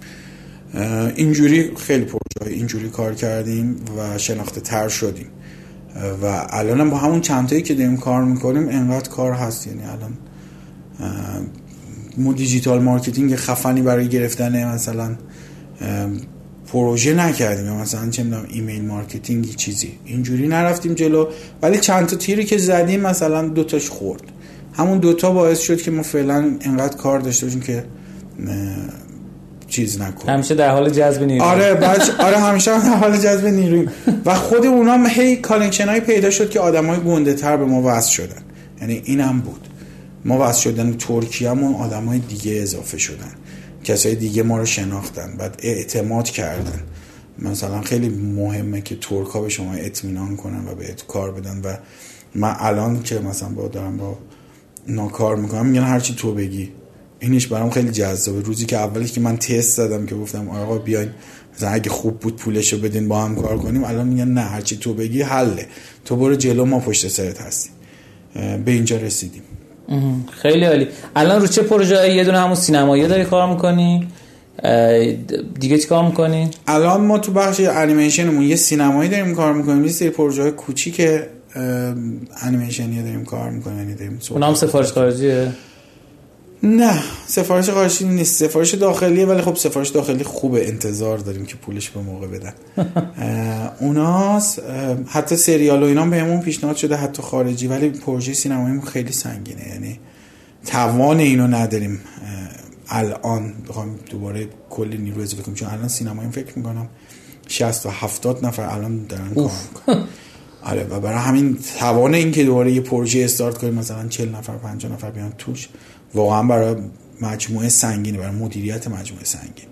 [1.16, 5.26] اینجوری خیلی پروژه اینجوری کار کردیم و شناخته تر شدیم
[6.22, 9.66] و الان با همون چندتایی که داریم کار می‌کنیم انقدر کار هست.
[9.66, 10.12] یعنی الان
[12.18, 15.16] ما digital marketing خفنی برای گرفتن مثلا
[16.72, 17.72] پروژه نکردیم.
[17.72, 19.92] مثلا چه می‌دونم email marketing چیزی.
[20.05, 21.26] اینجوری نرفتیم جلو.
[21.62, 24.22] ولی چند تا تیری که زدیم مثلا دوتاش خورد.
[24.72, 27.84] همون دوتا باعث شد که ما فعلا انقدر کار داشته باشیم که
[29.68, 30.34] چیز نکنیم.
[30.34, 32.10] همیشه در حال جذب نیروی آره بچ...
[32.18, 33.88] آره همیشه در حال جذب نیروی
[34.24, 37.82] و خود اونا هی connection های پیدا شد که آدم های گنده تر به ما
[37.84, 38.42] وصل شدن.
[38.80, 39.60] یعنی اینم بود.
[40.24, 43.32] ما وصل شدن ترکیه همون آدم های دیگه اضافه شدن.
[43.85, 46.82] کسای دیگه ما رو شناختن بعد اعتماد کردن.
[47.39, 51.77] مثلا خیلی مهمه که ترک ها به شما اطمینان کنن و بهت کار بدن و
[52.35, 54.19] من الان که مثلا با دارم با
[54.89, 56.73] ناکار می‌کنم میگن هرچی تو بگی.
[57.20, 58.40] اینش برام خیلی جذابه.
[58.40, 61.11] روزی که اولی که من تست زدم که گفتم آقا بیاین
[61.57, 64.94] مثلا اگه خوب بود پولشو بدین با هم کار کنیم الان میگن نه هرچی تو
[64.94, 65.66] بگی حله.
[66.05, 67.73] تو برو جلو ما پشت سرت هستیم.
[68.35, 69.43] به اینجا رسیدیم.
[70.42, 70.88] خیلی عالی.
[71.16, 74.08] الان رو چه پروژه یه دونه همون سینمایی داری کار می‌کنی؟
[75.60, 79.90] دیگه چی کار می‌کنی؟ الان ما تو بخش انیمیشنمون یه سینمایی داریم کار می‌کنیم یه
[79.90, 81.02] سری پروژه کوچیک
[82.42, 85.52] انیمیشنی داریم کار می‌کنیم یعنی داریم اون هم سفارش خارجیه
[86.62, 88.47] نه سفارش خارجی نیست.
[88.47, 92.53] سفارش داخلیه ولی خب سفارش داخلی خوبه انتظار داریم که پولش به موقع بدن.
[93.81, 94.59] اوناس
[95.07, 99.69] حتی سریال و اینا بهمون پیشنهاد شده حتی خارجی ولی پروژه سینماییمون خیلی سنگینه.
[99.69, 100.01] یعنی
[100.66, 102.01] توان اینو نداریم.
[102.89, 106.89] الان بخوام دوباره کلی نیرو اضافه کنیم چون الان سینماییم فکر می‌کنم
[107.49, 110.05] 60 و 70 نفر الان دارن کار می‌کنن.
[110.62, 114.57] آره و برای همین توان این که دوباره یه پروژه استارت کنیم مثلا 40 نفر
[114.57, 115.69] 50 نفر بیان توش
[116.15, 116.77] واقعا برای
[117.20, 119.66] مجموعه سنگینه برای مدیریت مجموعه سنگین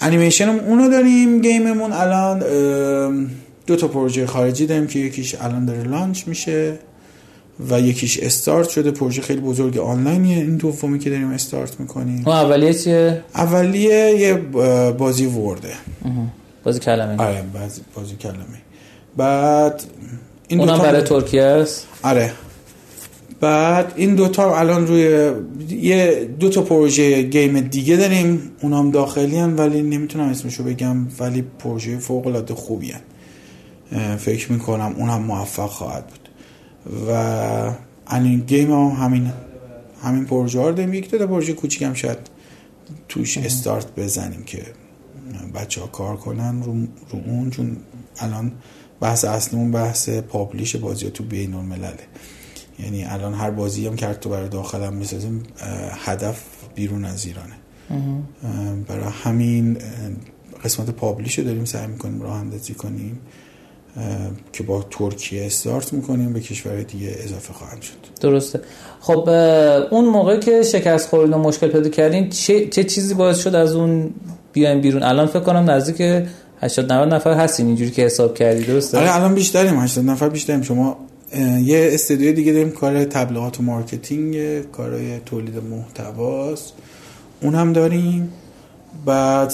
[0.00, 2.38] انیمیشن هم اونو داریم گیممون الان
[3.66, 6.78] دو تا پروژه خارجی داریم که یکیش الان داره لانچ میشه
[7.70, 8.90] و یکیش استارت شده.
[8.90, 12.22] پروژه خیلی بزرگ آنلاینیه این دومی که داریم استارت می‌کنیم.
[12.26, 14.34] اون اولیه چیه؟ اولیه یه
[14.92, 15.72] بازی ورده.
[16.64, 17.22] بازی کلمه.
[17.22, 18.36] آره بازی, بازی کلمه.
[19.16, 19.82] بعد
[20.48, 22.32] این اونم برای ترکیه است؟ آره.
[23.40, 25.32] بعد این دوتا الان روی
[25.70, 28.50] یه دو تا پروژه گیم دیگه داریم.
[28.62, 34.16] اونام داخلی هم ولی نمی‌تونم اسمشو بگم ولی پروژه فوق العاده خوبی هن.
[34.16, 36.28] فکر می‌کنم اون هم موفق خواهد بود.
[37.08, 37.12] و
[38.06, 39.32] الان گیم هم همین
[40.02, 40.94] همین پروژه ها داریم.
[40.94, 42.18] یک تا پروژه کوچیک هم شاید
[43.08, 44.62] توش استارت بزنیم که
[45.54, 46.72] بچه ها کار کنن رو,
[47.10, 47.76] رو اون چون
[48.18, 48.52] الان
[49.00, 51.98] بحث اصلیمون بحث پابلیش بازی ها تو بین الملله.
[52.78, 55.42] یعنی الان هر بازی هم کرد تو برای داخلم می‌سازیم
[56.04, 56.42] هدف
[56.74, 57.54] بیرون از ایرانه.
[58.88, 59.78] برای همین
[60.64, 63.20] قسمت پابلیش رو داریم سعی می‌کنیم راه اندازی کنیم
[64.52, 67.92] که با ترکیه استارت می‌کنیم به کشور دیگه اضافه خواهد شد.
[68.20, 68.60] درسته.
[69.00, 69.28] خب
[69.90, 73.74] اون موقع که شکست خوردین و مشکل پیدا کردین چه, چه چیزی باعث شد از
[73.74, 74.14] اون
[74.52, 76.26] بیایم بیرون؟ الان فکر کنم نزدیک
[76.60, 80.62] 80 90 نفر هستین اینجوری که حساب کردی درسته؟ آره الان بیشتریم 80 نفر بیشتریم.
[80.62, 80.96] شما
[81.62, 86.72] یه استودیو دیگه داریم کار تبلیغات و marketing کارهای تولید محتواست.
[87.42, 88.32] اون هم داریم.
[89.06, 89.52] بعد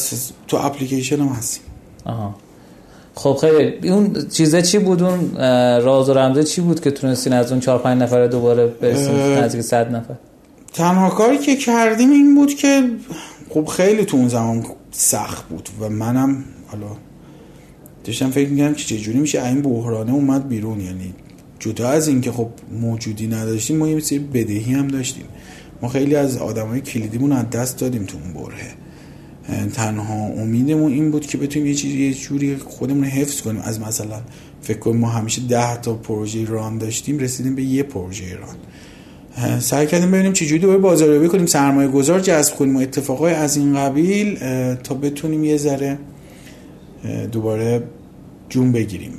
[0.49, 1.63] تو اپلیکیشن هم هستیم.
[2.05, 2.35] آها.
[3.15, 5.37] خب خیلی اون چیزه چی بود؟ اون
[5.83, 9.61] راز و رمزه چی بود که تونستین از اون 4 5 نفر دوباره برسیم نزدیک
[9.61, 10.15] 100 نفر.
[10.73, 12.83] تنها کاری که کردیم این بود که
[13.51, 16.87] خب خیلی تو اون زمان سخت بود و منم حالا
[18.05, 21.15] داشتم فکر می‌کردم که چجوری میشه؟ این بحرانه اومد بیرون یعنی
[21.63, 22.49] جدا از اینکه خب
[22.81, 25.25] موجودی نداشتیم ما یه سری بدهی هم داشتیم.
[25.83, 28.75] ما خیلی از آدمای کلیدیمون از دست دادیم تو اون برهه
[29.75, 33.61] تنها امیدمون این بود که بتونیم یه چیزی یه جوری خودمون حفظ کنیم.
[33.65, 34.21] از مثلا
[34.63, 38.57] فکر کنیم ما همیشه ده تا پروژه ران داشتیم رسیدیم به یه پروژه ران.
[39.61, 43.77] سعی کردیم ببینیم چجوری دوباره بازاریابی کنیم سرمایه گذار جذب کنیم و اتفاقای از این
[43.77, 44.39] قبیل
[44.75, 45.99] تا بتونیم یه ذره
[47.33, 47.83] دوباره
[48.49, 49.13] جون بگیریم.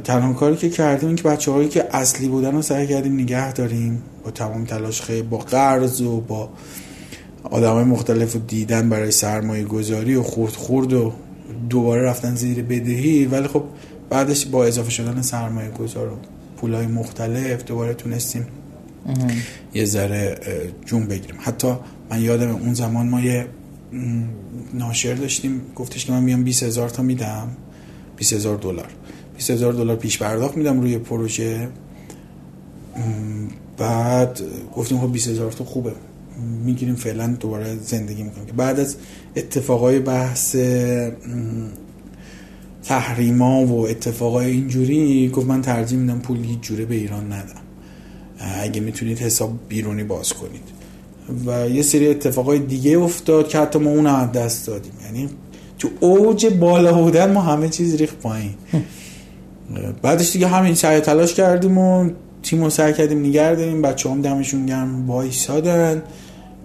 [0.00, 3.52] تنها کاری که کردیم این که بچه هایی که اصلی بودن رو سعی کردیم نگه
[3.52, 6.48] داریم با تمام تلاش خیلی با قرض و با
[7.44, 11.12] آدم های مختلف و دیدن برای سرمایه گذاری و خورد خورد و
[11.70, 13.64] دوباره رفتن زیر بدهی ولی خب
[14.10, 16.16] بعدش با اضافه شدن سرمایه گذار و
[16.56, 18.46] پول های مختلف دوباره تونستیم
[19.74, 20.38] یه ذره
[20.86, 21.36] جون بگیریم.
[21.40, 21.74] حتی
[22.10, 23.46] من یادم اون زمان ما یه
[24.74, 27.48] ناشر داشتیم گفتش که من میام 20 هزار تا میدم
[28.16, 28.88] 20 هزار دلار.
[29.36, 31.68] 20 هزار دلار پیش پرداخت میدم روی پروژه.
[33.78, 34.40] بعد
[34.76, 35.92] گفتیم خب 20 هزار تا خوبه.
[36.64, 38.46] می‌گیریم فعلا دوباره زندگی می‌کنیم.
[38.46, 38.96] که بعد از
[39.36, 40.56] اتفاقای بحث
[42.84, 47.60] تحریما و اتفاقای اینجوری گفت من ترجیح میدم پول هیچ جوره به ایران ندم.
[48.62, 50.62] اگه می‌تونید حساب بیرونی باز کنید.
[51.46, 54.92] و یه سری اتفاقای دیگه افتاد که حتی ما اون دست دادیم.
[55.04, 55.28] یعنی
[55.78, 58.54] تو اوج بالا بودن ما همه چیز ریخ پایین.
[60.02, 62.10] بعدش دیگه همین سعی تلاش کردیم و
[62.42, 65.10] تیم رو سعی کردیم نگه داریم بچه هم دمشون گرم.
[65.10, 66.02] وایسادن.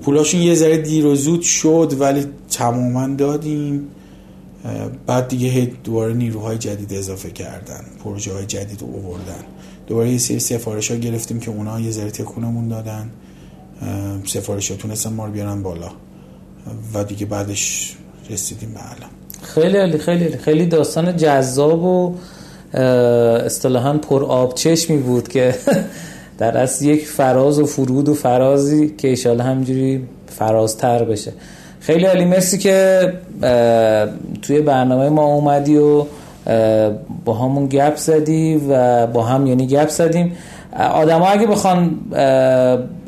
[0.01, 3.87] پولاشون یه ذره دیر و زود شد ولی تماما دادیم.
[5.07, 7.81] بعد دیگه دوباره نیروهای جدید اضافه کردن.
[8.03, 9.43] پروژه های جدید رو آوردن.
[9.87, 13.09] دوباره یه سری سفارش ها گرفتیم که اونا یه ذره تکونمون دادن.
[14.25, 15.91] سفارش ها تونستن ما رو بیارن بالا.
[16.93, 17.95] و دیگه بعدش
[18.29, 19.09] رسیدیم به الان.
[19.41, 22.15] خیلی خیلی خیلی داستان جذاب و
[22.73, 25.55] اصطلاحا پر آب چشمی بود که
[26.39, 31.33] در اصل یک فراز و فرود و فرازی که ایشالا همجوری فرازتر بشه.
[31.79, 33.13] خیلی عالی مرسی که
[34.41, 36.05] توی برنامه ما اومدی و
[37.25, 40.31] با همون گپ زدی و با هم یعنی گپ زدیم.
[40.93, 41.99] آدم ها اگه بخوان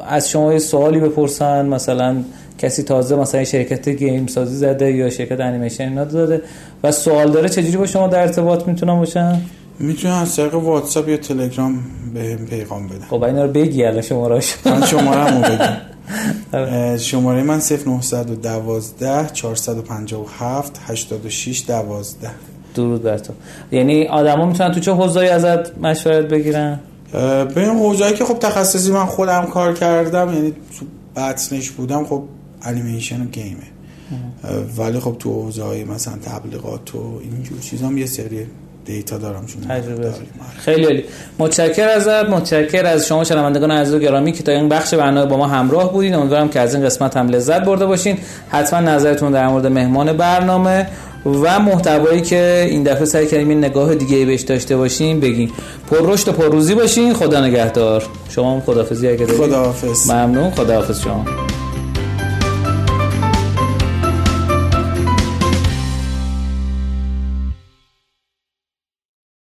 [0.08, 2.16] از شما یه سوالی بپرسن مثلا
[2.62, 6.42] کسی تازه مثلا شرکت گیم سازی زده یا شرکت انیمیشن اینا داده
[6.84, 9.42] و سوال داره چجوری با شما در ارتباط می‌تونن باشن
[9.80, 11.80] می‌تونن از طریق واتساپ یا تلگرام
[12.14, 16.98] به پیغام بدن خب اینا رو بگی الان شماره من شماره بگم.
[16.98, 22.30] شماره من 0912 457 86 12
[22.76, 23.34] درود بر تو.
[23.72, 26.80] یعنی آدما می‌تونن تو چه حوزه‌ای ازت مشورت بگیرن؟
[27.14, 30.86] به این حوزه‌ای که خب تخصصی من خودم کار کردم یعنی تو
[31.16, 32.24] بطنش بودم خب
[32.64, 33.58] انیمیشن و گیمه
[34.78, 38.46] ولی خب تو حوزه‌های مثلا تبلیغات و اینجور چیزام یه سری
[38.86, 39.82] دیتا دارم چون
[40.58, 41.04] خیلی عالی.
[41.40, 45.38] متشکر ازت متشکر از شما شنوندگان عزیز و گرامی که تا این بخش برنامه با
[45.38, 46.14] ما همراه بودین.
[46.14, 48.18] امیدوارم که از این قسمت هم لذت برده باشین.
[48.50, 50.88] حتما نظرتون در مورد مهمان برنامه
[51.26, 55.52] و محتوایی که این دفعه سعی کردیم این نگاه دیگه بهش داشته باشیم بگین.
[55.92, 57.14] پر رشد و پر روزی باشین.
[57.14, 58.04] خدا نگهدار.
[58.30, 60.10] شما هم خداحافظی اگه خداحافظ.
[60.10, 60.52] ممنون.
[60.52, 61.26] خداحافظ شما.